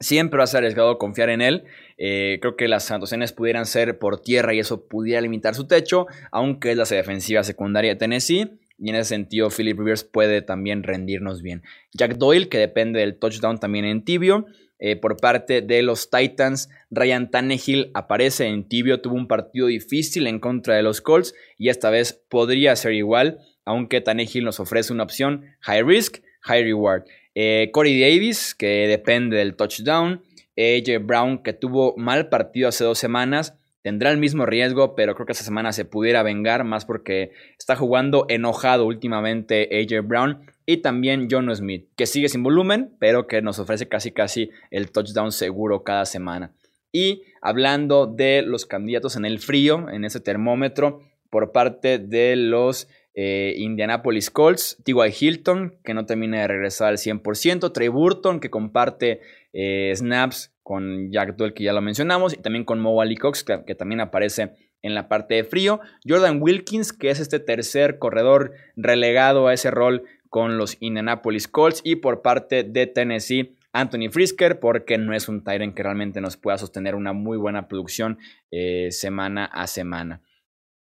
Siempre 0.00 0.38
va 0.38 0.44
a 0.44 0.48
ser 0.48 0.58
arriesgado 0.58 0.98
confiar 0.98 1.30
en 1.30 1.40
él. 1.40 1.64
Eh, 1.96 2.38
creo 2.40 2.56
que 2.56 2.68
las 2.68 2.84
santosenes 2.84 3.32
pudieran 3.32 3.64
ser 3.64 3.98
por 3.98 4.20
tierra 4.20 4.52
y 4.54 4.58
eso 4.58 4.88
pudiera 4.88 5.20
limitar 5.20 5.54
su 5.54 5.66
techo, 5.66 6.06
aunque 6.32 6.72
es 6.72 6.76
la 6.76 6.84
defensiva 6.84 7.44
secundaria 7.44 7.92
de 7.92 7.96
Tennessee. 7.96 8.58
Y 8.78 8.90
en 8.90 8.96
ese 8.96 9.10
sentido, 9.10 9.50
Philip 9.50 9.78
Rivers 9.78 10.02
puede 10.02 10.42
también 10.42 10.82
rendirnos 10.82 11.42
bien. 11.42 11.62
Jack 11.92 12.16
Doyle, 12.16 12.48
que 12.48 12.58
depende 12.58 13.00
del 13.00 13.18
touchdown 13.18 13.58
también 13.58 13.84
en 13.84 14.04
tibio. 14.04 14.46
Eh, 14.78 14.96
por 14.96 15.16
parte 15.16 15.62
de 15.62 15.82
los 15.82 16.10
Titans, 16.10 16.68
Ryan 16.90 17.30
Tannehill 17.30 17.90
aparece 17.94 18.46
en 18.46 18.68
tibio, 18.68 19.00
tuvo 19.00 19.14
un 19.14 19.28
partido 19.28 19.68
difícil 19.68 20.26
en 20.26 20.40
contra 20.40 20.74
de 20.74 20.82
los 20.82 21.00
Colts 21.00 21.34
y 21.56 21.68
esta 21.68 21.90
vez 21.90 22.12
podría 22.28 22.74
ser 22.76 22.92
igual, 22.92 23.38
aunque 23.64 24.00
Tannehill 24.00 24.44
nos 24.44 24.60
ofrece 24.60 24.92
una 24.92 25.04
opción 25.04 25.44
high 25.60 25.82
risk, 25.82 26.18
high 26.40 26.64
reward. 26.64 27.04
Eh, 27.34 27.70
Corey 27.72 28.00
Davis, 28.00 28.54
que 28.54 28.86
depende 28.88 29.36
del 29.36 29.56
touchdown. 29.56 30.22
AJ 30.56 31.04
Brown, 31.04 31.42
que 31.42 31.52
tuvo 31.52 31.94
mal 31.96 32.28
partido 32.28 32.68
hace 32.68 32.84
dos 32.84 32.98
semanas, 32.98 33.54
tendrá 33.82 34.10
el 34.10 34.18
mismo 34.18 34.46
riesgo, 34.46 34.94
pero 34.94 35.14
creo 35.14 35.26
que 35.26 35.32
esta 35.32 35.44
semana 35.44 35.72
se 35.72 35.84
pudiera 35.84 36.22
vengar 36.22 36.64
más 36.64 36.84
porque 36.84 37.32
está 37.58 37.74
jugando 37.74 38.26
enojado 38.28 38.86
últimamente 38.86 39.68
AJ 39.72 40.06
Brown. 40.06 40.46
Y 40.66 40.78
también 40.78 41.28
John 41.30 41.54
Smith, 41.54 41.88
que 41.96 42.06
sigue 42.06 42.28
sin 42.28 42.42
volumen, 42.42 42.94
pero 42.98 43.26
que 43.26 43.42
nos 43.42 43.58
ofrece 43.58 43.88
casi 43.88 44.12
casi 44.12 44.50
el 44.70 44.90
touchdown 44.90 45.32
seguro 45.32 45.84
cada 45.84 46.06
semana. 46.06 46.52
Y 46.90 47.22
hablando 47.42 48.06
de 48.06 48.42
los 48.42 48.66
candidatos 48.66 49.16
en 49.16 49.24
el 49.24 49.40
frío, 49.40 49.90
en 49.90 50.04
ese 50.04 50.20
termómetro, 50.20 51.02
por 51.28 51.52
parte 51.52 51.98
de 51.98 52.36
los 52.36 52.88
eh, 53.14 53.54
Indianapolis 53.56 54.30
Colts, 54.30 54.78
T.Y. 54.84 55.12
Hilton, 55.20 55.78
que 55.84 55.94
no 55.94 56.06
termina 56.06 56.40
de 56.40 56.48
regresar 56.48 56.88
al 56.88 56.98
100%, 56.98 57.72
Trey 57.72 57.88
Burton, 57.88 58.40
que 58.40 58.50
comparte 58.50 59.20
eh, 59.52 59.92
snaps 59.94 60.52
con 60.62 61.12
Jack 61.12 61.36
Doyle, 61.36 61.54
que 61.54 61.64
ya 61.64 61.72
lo 61.72 61.80
mencionamos, 61.80 62.32
y 62.34 62.38
también 62.38 62.64
con 62.64 62.80
Mo 62.80 63.00
Cox, 63.20 63.44
que, 63.44 63.74
también 63.74 64.00
aparece 64.00 64.52
en 64.82 64.94
la 64.94 65.08
parte 65.08 65.34
de 65.34 65.44
frío. 65.44 65.80
Jordan 66.08 66.40
Wilkins, 66.40 66.92
que 66.92 67.10
es 67.10 67.20
este 67.20 67.38
tercer 67.38 67.98
corredor 67.98 68.52
relegado 68.76 69.46
a 69.46 69.54
ese 69.54 69.70
rol 69.70 70.04
con 70.34 70.58
los 70.58 70.76
Indianapolis 70.80 71.46
Colts. 71.46 71.80
Y 71.84 71.94
por 71.94 72.20
parte 72.20 72.64
de 72.64 72.88
Tennessee, 72.88 73.56
Anthony 73.72 74.10
Frisker, 74.10 74.58
porque 74.58 74.98
no 74.98 75.14
es 75.14 75.28
un 75.28 75.44
Tyrant 75.44 75.76
que 75.76 75.84
realmente 75.84 76.20
nos 76.20 76.36
pueda 76.36 76.58
sostener 76.58 76.96
una 76.96 77.12
muy 77.12 77.38
buena 77.38 77.68
producción 77.68 78.18
eh, 78.50 78.88
semana 78.90 79.44
a 79.44 79.68
semana. 79.68 80.22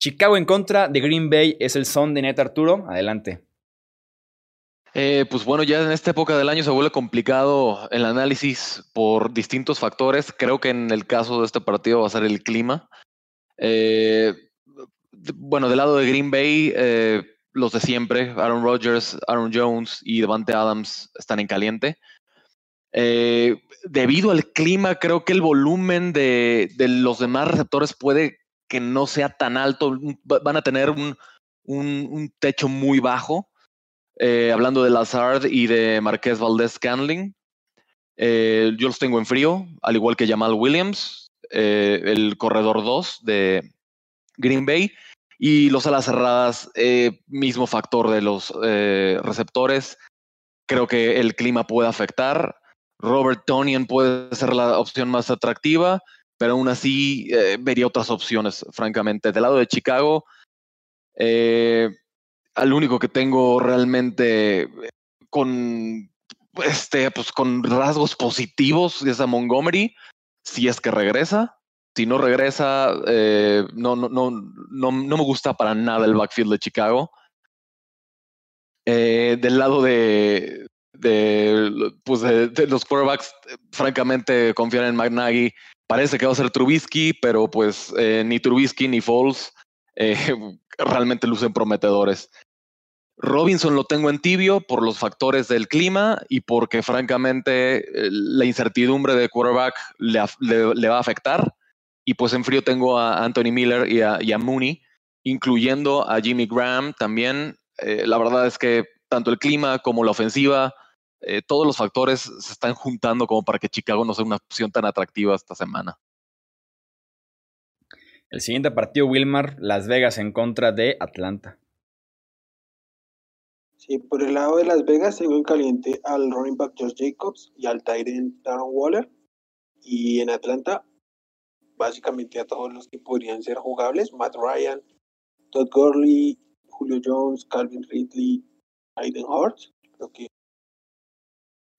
Chicago 0.00 0.38
en 0.38 0.46
contra 0.46 0.88
de 0.88 0.98
Green 0.98 1.28
Bay 1.28 1.58
es 1.60 1.76
el 1.76 1.84
son 1.84 2.14
de 2.14 2.22
Net 2.22 2.38
Arturo. 2.38 2.86
Adelante. 2.88 3.44
Eh, 4.94 5.26
pues 5.28 5.44
bueno, 5.44 5.62
ya 5.62 5.82
en 5.82 5.92
esta 5.92 6.12
época 6.12 6.38
del 6.38 6.48
año 6.48 6.62
se 6.62 6.70
vuelve 6.70 6.90
complicado 6.90 7.86
el 7.90 8.06
análisis 8.06 8.82
por 8.94 9.34
distintos 9.34 9.78
factores. 9.78 10.32
Creo 10.32 10.58
que 10.58 10.70
en 10.70 10.90
el 10.90 11.06
caso 11.06 11.40
de 11.40 11.44
este 11.44 11.60
partido 11.60 12.00
va 12.00 12.06
a 12.06 12.10
ser 12.10 12.24
el 12.24 12.42
clima. 12.42 12.88
Eh, 13.58 14.32
bueno, 15.34 15.68
del 15.68 15.76
lado 15.76 15.98
de 15.98 16.08
Green 16.08 16.30
Bay, 16.30 16.72
los 17.54 17.72
de 17.72 17.80
siempre, 17.80 18.30
Aaron 18.36 18.62
Rodgers, 18.62 19.16
Aaron 19.26 19.50
Jones 19.52 20.00
y 20.02 20.20
Devante 20.20 20.52
Adams 20.52 21.10
están 21.18 21.40
en 21.40 21.46
caliente. 21.46 21.96
debido 22.92 24.30
al 24.30 24.52
clima, 24.52 24.96
creo 24.96 25.24
que 25.24 25.32
el 25.32 25.40
volumen 25.40 26.12
de, 26.12 26.68
los 26.78 27.18
demás 27.18 27.48
receptores 27.48 27.94
puede 27.94 28.38
que 28.68 28.80
no 28.80 29.06
sea 29.06 29.30
tan 29.30 29.56
alto, 29.56 29.98
van 30.24 30.56
a 30.56 30.62
tener 30.62 30.90
un, 30.90 32.34
techo 32.38 32.68
muy 32.68 33.00
bajo. 33.00 33.48
Eh, 34.20 34.52
hablando 34.52 34.84
de 34.84 34.90
Lazard 34.90 35.46
y 35.46 35.66
de 35.66 36.00
Marqués 36.00 36.38
Valdez 36.38 36.74
Scandling, 36.74 37.34
eh, 38.16 38.72
yo 38.78 38.88
los 38.88 38.98
tengo 38.98 39.18
en 39.18 39.26
frío, 39.26 39.66
al 39.82 39.96
igual 39.96 40.16
que 40.16 40.28
Jamal 40.28 40.54
Williams, 40.54 41.32
eh, 41.50 42.00
el 42.04 42.36
corredor 42.36 42.84
2 42.84 43.20
de 43.22 43.72
Green 44.36 44.66
Bay, 44.66 44.92
y 45.44 45.68
los 45.68 45.86
alas 45.86 46.06
cerradas, 46.06 46.70
mismo 47.26 47.66
factor 47.66 48.08
de 48.08 48.22
los 48.22 48.50
receptores. 49.22 49.98
Creo 50.66 50.86
que 50.86 51.20
el 51.20 51.34
clima 51.34 51.66
puede 51.66 51.88
afectar. 51.88 52.56
Robert 52.98 53.42
Tonian 53.44 53.84
puede 53.84 54.34
ser 54.34 54.54
la 54.54 54.78
opción 54.78 55.10
más 55.10 55.28
atractiva 55.28 56.00
pero 56.38 56.52
aún 56.54 56.68
así 56.68 57.28
eh, 57.32 57.56
vería 57.60 57.86
otras 57.86 58.10
opciones, 58.10 58.64
francamente. 58.72 59.32
Del 59.32 59.42
lado 59.42 59.56
de 59.56 59.66
Chicago, 59.66 60.24
eh, 61.16 61.88
al 62.54 62.72
único 62.72 62.98
que 62.98 63.08
tengo 63.08 63.60
realmente 63.60 64.62
eh, 64.62 64.68
con, 65.30 66.10
este, 66.64 67.10
pues, 67.10 67.32
con 67.32 67.62
rasgos 67.62 68.16
positivos 68.16 69.02
es 69.02 69.20
a 69.20 69.26
Montgomery, 69.26 69.94
si 70.44 70.68
es 70.68 70.80
que 70.80 70.90
regresa. 70.90 71.56
Si 71.96 72.06
no 72.06 72.18
regresa, 72.18 72.92
no, 73.74 73.96
no, 73.96 74.08
no, 74.08 74.30
no, 74.30 74.92
me 74.92 75.22
gusta 75.22 75.54
para 75.54 75.74
nada 75.74 76.06
el 76.06 76.14
backfield 76.14 76.52
de 76.52 76.58
Chicago. 76.58 77.10
del 78.84 79.58
lado 79.58 79.82
de, 79.82 80.66
pues 82.04 82.22
los 82.68 82.84
quarterbacks, 82.84 83.32
francamente, 83.70 84.52
confiar 84.54 84.84
en 84.84 84.96
McNaghy 84.96 85.52
Parece 85.86 86.16
que 86.16 86.26
va 86.26 86.32
a 86.32 86.36
ser 86.36 86.50
Trubisky, 86.50 87.12
pero 87.12 87.50
pues 87.50 87.92
eh, 87.98 88.22
ni 88.24 88.40
Trubisky 88.40 88.88
ni 88.88 89.00
Foles 89.00 89.52
eh, 89.96 90.16
realmente 90.78 91.26
lucen 91.26 91.52
prometedores. 91.52 92.30
Robinson 93.16 93.76
lo 93.76 93.84
tengo 93.84 94.10
en 94.10 94.18
tibio 94.18 94.60
por 94.60 94.82
los 94.82 94.98
factores 94.98 95.46
del 95.46 95.68
clima 95.68 96.20
y 96.28 96.40
porque 96.40 96.82
francamente 96.82 97.76
eh, 97.76 98.08
la 98.10 98.44
incertidumbre 98.44 99.14
de 99.14 99.28
quarterback 99.28 99.74
le, 99.98 100.88
va 100.88 100.96
a 100.96 101.00
afectar. 101.00 101.54
Y 102.04 102.14
pues 102.14 102.32
en 102.34 102.44
frío 102.44 102.62
tengo 102.62 102.98
a 102.98 103.24
Anthony 103.24 103.52
Miller 103.52 103.90
y 103.90 104.02
a, 104.02 104.38
Mooney, 104.38 104.82
incluyendo 105.22 106.08
a 106.08 106.20
Jimmy 106.20 106.46
Graham 106.46 106.92
también. 106.98 107.56
la 107.78 108.18
verdad 108.18 108.46
es 108.46 108.58
que 108.58 108.84
tanto 109.08 109.30
el 109.30 109.38
clima 109.38 109.78
como 109.78 110.04
la 110.04 110.10
ofensiva 110.10 110.74
eh, 111.26 111.40
todos 111.40 111.66
los 111.66 111.78
factores 111.78 112.20
se 112.20 112.52
están 112.52 112.74
juntando 112.74 113.26
como 113.26 113.42
para 113.42 113.58
que 113.58 113.68
Chicago 113.68 114.04
no 114.04 114.12
sea 114.12 114.26
una 114.26 114.36
opción 114.36 114.70
tan 114.70 114.84
atractiva 114.84 115.34
esta 115.34 115.54
semana. 115.54 115.98
El 118.28 118.40
siguiente 118.40 118.70
partido, 118.70 119.06
Wilmar, 119.06 119.56
Las 119.58 119.88
Vegas 119.88 120.18
en 120.18 120.32
contra 120.32 120.72
de 120.72 120.96
Atlanta. 121.00 121.58
Sí, 123.76 123.98
por 123.98 124.22
el 124.22 124.34
lado 124.34 124.56
de 124.56 124.64
Las 124.64 124.84
Vegas 124.84 125.18
tengo 125.18 125.36
en 125.36 125.44
caliente 125.44 126.00
al 126.04 126.30
running 126.30 126.56
back 126.56 126.74
Josh 126.76 126.94
Jacobs 126.96 127.52
y 127.56 127.66
al 127.66 127.82
Tyrant 127.82 128.42
Darren 128.42 128.66
Waller. 128.70 129.10
Y 129.80 130.20
en 130.20 130.30
Atlanta, 130.30 130.84
básicamente 131.84 132.40
a 132.40 132.46
todos 132.46 132.72
los 132.72 132.88
que 132.88 132.98
podrían 132.98 133.42
ser 133.42 133.56
jugables, 133.56 134.12
Matt 134.12 134.36
Ryan, 134.36 134.82
Todd 135.50 135.68
Gurley, 135.70 136.38
Julio 136.68 137.00
Jones, 137.04 137.44
Calvin 137.46 137.82
Ridley, 137.84 138.44
Aiden 138.96 139.24
Hurts. 139.24 139.72
Creo 139.92 140.10
que 140.12 140.26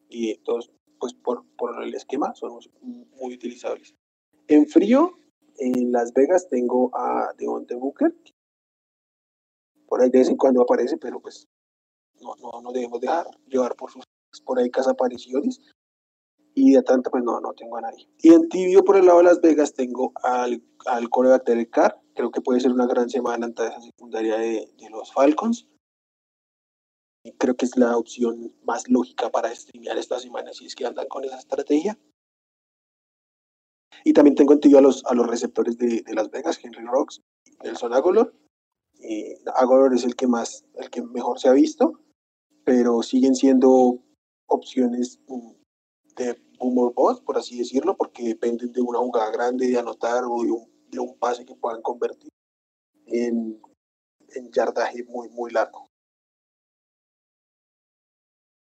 y 0.09 0.37
todos, 0.43 0.71
pues 0.99 1.13
por, 1.13 1.43
por 1.57 1.83
el 1.83 1.93
esquema, 1.93 2.33
son 2.35 2.59
muy 2.81 3.33
utilizables. 3.33 3.95
En 4.47 4.67
frío, 4.67 5.17
en 5.57 5.91
Las 5.91 6.13
Vegas 6.13 6.47
tengo 6.47 6.91
a 6.95 7.33
Devonte 7.37 7.75
Booker. 7.75 8.13
Por 9.87 10.01
ahí 10.01 10.09
de 10.09 10.19
vez 10.19 10.29
en 10.29 10.37
cuando 10.37 10.61
aparece, 10.61 10.97
pero 10.97 11.19
pues 11.19 11.47
no, 12.21 12.35
no, 12.35 12.61
no 12.61 12.71
debemos 12.71 13.01
dejar 13.01 13.25
llevar 13.47 13.75
por 13.75 13.91
sus 13.91 14.03
por 14.45 14.59
ahí 14.59 14.69
casa 14.69 14.91
apariciones. 14.91 15.59
Y 16.55 16.71
de 16.73 16.81
tanto, 16.83 17.11
pues 17.11 17.23
no, 17.23 17.39
no 17.41 17.53
tengo 17.53 17.77
a 17.77 17.81
nadie. 17.81 18.09
Y 18.19 18.33
en 18.33 18.49
tibio, 18.49 18.83
por 18.83 18.95
el 18.95 19.05
lado 19.05 19.19
de 19.19 19.25
Las 19.25 19.41
Vegas, 19.41 19.73
tengo 19.73 20.13
al, 20.23 20.63
al 20.85 21.09
coreback 21.09 21.45
Derek 21.45 21.69
Carr. 21.69 22.01
Creo 22.15 22.31
que 22.31 22.41
puede 22.41 22.61
ser 22.61 22.71
una 22.71 22.87
gran 22.87 23.09
semana 23.09 23.45
ante 23.45 23.67
esa 23.67 23.81
secundaria 23.81 24.37
de, 24.37 24.71
de 24.77 24.89
los 24.89 25.11
Falcons 25.11 25.67
creo 27.37 27.55
que 27.55 27.65
es 27.65 27.77
la 27.77 27.97
opción 27.97 28.53
más 28.63 28.87
lógica 28.89 29.29
para 29.29 29.53
streamear 29.55 29.97
esta 29.97 30.19
semana 30.19 30.53
si 30.53 30.65
es 30.65 30.75
que 30.75 30.85
andan 30.85 31.07
con 31.07 31.23
esa 31.23 31.37
estrategia. 31.37 31.97
Y 34.03 34.13
también 34.13 34.35
tengo 34.35 34.53
en 34.53 34.75
a 34.75 34.81
los, 34.81 35.03
a 35.05 35.13
los 35.13 35.27
receptores 35.27 35.77
de, 35.77 36.03
Las 36.13 36.29
Vegas, 36.29 36.59
Henry 36.61 36.85
Rocks, 36.85 37.21
Nelson 37.63 37.93
Agolor. 37.93 38.35
Eh, 38.99 39.39
Agolor 39.55 39.93
es 39.93 40.03
el 40.03 40.15
que 40.15 40.27
más, 40.27 40.65
el 40.75 40.89
que 40.89 41.01
mejor 41.01 41.39
se 41.39 41.47
ha 41.47 41.53
visto, 41.53 41.99
pero 42.63 43.01
siguen 43.01 43.35
siendo 43.35 43.99
opciones 44.47 45.19
de 46.17 46.39
boomer 46.57 46.93
boss, 46.93 47.21
por 47.21 47.37
así 47.37 47.57
decirlo, 47.57 47.95
porque 47.97 48.23
dependen 48.23 48.71
de 48.71 48.81
una 48.81 48.99
jugada 48.99 49.31
grande 49.31 49.67
de 49.67 49.77
anotar 49.77 50.23
o 50.25 50.43
de 50.43 50.51
un, 50.51 50.71
de 50.89 50.99
un 50.99 51.17
pase 51.17 51.45
que 51.45 51.55
puedan 51.55 51.81
convertir 51.81 52.29
en, 53.07 53.61
en 54.35 54.51
yardaje 54.51 55.03
muy, 55.03 55.29
muy 55.29 55.51
largo. 55.51 55.87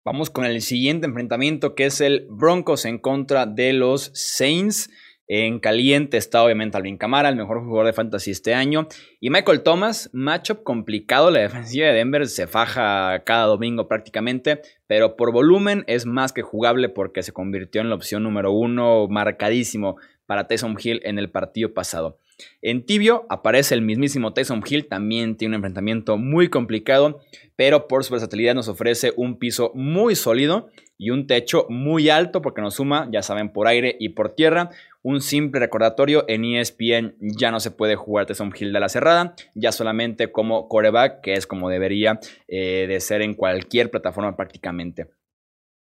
Vamos 0.05 0.29
con 0.29 0.45
el 0.45 0.61
siguiente 0.61 1.07
enfrentamiento 1.07 1.73
que 1.73 1.87
es 1.87 1.99
el 1.99 2.27
Broncos 2.29 2.85
en 2.85 2.99
contra 2.99 3.47
de 3.47 3.73
los 3.73 4.11
Saints. 4.13 4.91
En 5.27 5.59
caliente 5.59 6.17
está 6.17 6.43
obviamente 6.43 6.77
Alvin 6.77 6.97
Kamara, 6.97 7.29
el 7.29 7.35
mejor 7.35 7.63
jugador 7.63 7.87
de 7.87 7.93
fantasy 7.93 8.31
este 8.31 8.53
año. 8.53 8.87
Y 9.19 9.31
Michael 9.31 9.63
Thomas, 9.63 10.09
matchup 10.13 10.63
complicado. 10.63 11.31
La 11.31 11.39
defensiva 11.39 11.87
de 11.87 11.93
Denver 11.93 12.27
se 12.27 12.45
faja 12.45 13.23
cada 13.25 13.45
domingo 13.47 13.87
prácticamente. 13.87 14.61
Pero 14.87 15.15
por 15.15 15.31
volumen 15.31 15.83
es 15.87 16.05
más 16.05 16.31
que 16.31 16.43
jugable 16.43 16.89
porque 16.89 17.23
se 17.23 17.31
convirtió 17.31 17.81
en 17.81 17.89
la 17.89 17.95
opción 17.95 18.21
número 18.21 18.51
uno 18.51 19.07
marcadísimo 19.07 19.97
para 20.27 20.47
Tyson 20.47 20.77
Hill 20.81 21.01
en 21.03 21.17
el 21.17 21.31
partido 21.31 21.73
pasado. 21.73 22.19
En 22.61 22.85
tibio 22.85 23.25
aparece 23.29 23.75
el 23.75 23.81
mismísimo 23.81 24.33
Tyson 24.33 24.61
Hill, 24.67 24.87
también 24.87 25.37
tiene 25.37 25.53
un 25.53 25.59
enfrentamiento 25.59 26.17
muy 26.17 26.49
complicado, 26.49 27.21
pero 27.55 27.87
por 27.87 28.03
su 28.03 28.11
versatilidad 28.11 28.55
nos 28.55 28.67
ofrece 28.67 29.13
un 29.15 29.37
piso 29.39 29.71
muy 29.73 30.15
sólido 30.15 30.69
y 30.97 31.09
un 31.09 31.27
techo 31.27 31.65
muy 31.69 32.09
alto 32.09 32.41
porque 32.41 32.61
nos 32.61 32.75
suma, 32.75 33.07
ya 33.11 33.21
saben, 33.21 33.49
por 33.49 33.67
aire 33.67 33.95
y 33.99 34.09
por 34.09 34.35
tierra. 34.35 34.69
Un 35.01 35.21
simple 35.21 35.59
recordatorio, 35.59 36.25
en 36.27 36.45
ESPN 36.45 37.15
ya 37.19 37.51
no 37.51 37.59
se 37.59 37.71
puede 37.71 37.95
jugar 37.95 38.25
Tyson 38.25 38.53
Hill 38.57 38.73
de 38.73 38.79
la 38.79 38.89
cerrada, 38.89 39.35
ya 39.53 39.71
solamente 39.71 40.31
como 40.31 40.67
coreback, 40.67 41.21
que 41.21 41.33
es 41.33 41.45
como 41.45 41.69
debería 41.69 42.19
eh, 42.47 42.85
de 42.87 42.99
ser 42.99 43.21
en 43.21 43.35
cualquier 43.35 43.91
plataforma 43.91 44.35
prácticamente. 44.35 45.07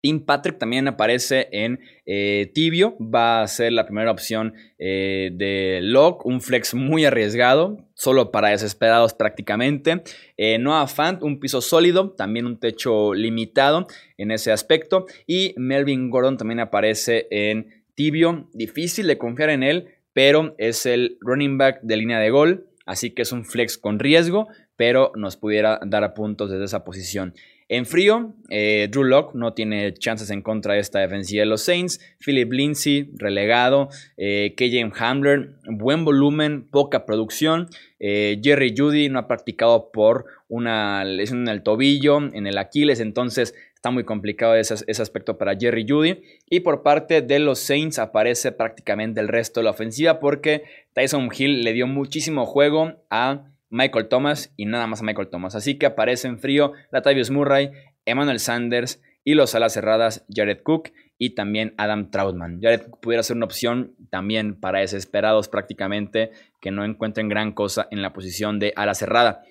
Tim 0.02 0.26
Patrick 0.26 0.58
también 0.58 0.88
aparece 0.88 1.50
en 1.52 1.80
eh, 2.06 2.52
Tibio, 2.54 2.96
va 3.00 3.42
a 3.42 3.48
ser 3.48 3.74
la 3.74 3.86
primera 3.86 4.12
opción 4.12 4.54
eh, 4.78 5.32
de 5.34 5.80
Lock, 5.82 6.26
un 6.26 6.42
flex 6.42 6.74
muy 6.74 7.04
arriesgado, 7.06 7.86
solo 7.96 8.32
para 8.32 8.50
desesperados 8.50 9.14
prácticamente. 9.14 10.04
Eh, 10.38 10.58
Noah 10.58 10.88
Fant, 10.88 11.22
un 11.22 11.40
piso 11.40 11.62
sólido, 11.62 12.12
también 12.12 12.46
un 12.46 12.60
techo 12.60 13.14
limitado 13.14 13.88
en 14.18 14.32
ese 14.32 14.52
aspecto. 14.54 15.06
Y 15.28 15.54
Melvin 15.58 16.10
Gordon 16.10 16.38
también 16.38 16.62
aparece 16.62 17.28
en 17.30 17.84
Tibio, 17.96 18.50
difícil 18.54 19.08
de 19.08 19.18
confiar 19.18 19.50
en 19.50 19.64
él, 19.64 19.90
pero 20.14 20.56
es 20.58 20.86
el 20.86 21.18
running 21.20 21.58
back 21.58 21.82
de 21.82 21.98
línea 21.98 22.20
de 22.20 22.30
gol, 22.30 22.68
así 22.86 23.12
que 23.12 23.24
es 23.24 23.34
un 23.34 23.44
flex 23.44 23.78
con 23.78 24.00
riesgo, 24.00 24.48
pero 24.78 25.12
nos 25.16 25.36
pudiera 25.36 25.82
dar 25.86 26.14
puntos 26.14 26.50
desde 26.50 26.64
esa 26.64 26.86
posición. 26.86 27.34
En 27.72 27.86
frío, 27.86 28.34
eh, 28.50 28.88
Drew 28.90 29.04
Locke 29.04 29.36
no 29.36 29.54
tiene 29.54 29.94
chances 29.94 30.32
en 30.32 30.42
contra 30.42 30.74
de 30.74 30.80
esta 30.80 30.98
defensiva 31.02 31.42
de 31.42 31.46
los 31.46 31.62
Saints. 31.62 32.02
Philip 32.18 32.52
Lindsay, 32.52 33.12
relegado. 33.16 33.90
Eh, 34.18 34.56
KJ 34.58 34.92
Hamler, 35.00 35.52
buen 35.66 36.04
volumen, 36.04 36.68
poca 36.68 37.06
producción. 37.06 37.70
Eh, 38.00 38.42
Jerry 38.44 38.74
Judy 38.76 39.10
no 39.10 39.20
ha 39.20 39.28
practicado 39.28 39.92
por 39.92 40.26
una 40.48 41.06
lesión 41.06 41.42
en 41.42 41.50
el 41.50 41.62
tobillo, 41.62 42.18
en 42.18 42.48
el 42.48 42.58
Aquiles, 42.58 43.00
entonces 43.02 43.54
está 43.76 43.92
muy 43.92 44.04
complicado 44.04 44.56
ese, 44.56 44.74
ese, 44.88 45.02
aspecto 45.04 45.38
para 45.38 45.56
Jerry 45.56 45.86
Judy. 45.88 46.24
Y 46.50 46.62
por 46.62 46.82
parte 46.82 47.22
de 47.22 47.38
los 47.38 47.60
Saints 47.60 48.00
aparece 48.00 48.52
prácticamente 48.52 49.22
el 49.22 49.28
resto 49.28 49.60
de 49.60 49.66
la 49.66 49.70
ofensiva 49.70 50.20
porque 50.20 50.64
Tyson 50.94 51.30
Hill 51.38 51.64
le 51.64 51.74
dio 51.74 51.86
muchísimo 51.86 52.48
juego 52.48 52.96
a 53.12 53.46
Michael 53.70 54.08
Thomas 54.08 54.54
y 54.58 54.66
nada 54.66 54.88
más 54.88 55.02
a 55.02 55.04
Michael 55.04 55.30
Thomas. 55.30 55.56
Así 55.56 55.78
que 55.78 55.86
aparece 55.86 56.28
en 56.28 56.40
frío 56.40 56.74
Latavius 56.92 57.30
Murray, 57.30 57.72
Emmanuel 58.06 58.40
Sanders 58.40 59.02
y 59.24 59.36
los 59.36 59.54
alas 59.56 59.74
cerradas 59.74 60.26
Jared 60.34 60.62
Cook 60.64 60.92
y 61.18 61.36
también 61.36 61.76
Adam 61.78 62.10
Troutman. 62.12 62.60
Jared 62.62 62.84
Cook 62.84 63.00
pudiera 63.02 63.24
ser 63.24 63.36
una 63.36 63.46
opción 63.46 63.96
también 64.10 64.60
para 64.60 64.80
desesperados 64.80 65.50
prácticamente 65.50 66.32
que 66.62 66.72
no 66.72 66.86
encuentren 66.86 67.30
gran 67.30 67.52
cosa 67.52 67.88
en 67.92 68.02
la 68.02 68.14
posición 68.14 68.58
de 68.58 68.74
ala 68.76 68.96
cerrada. 68.96 69.44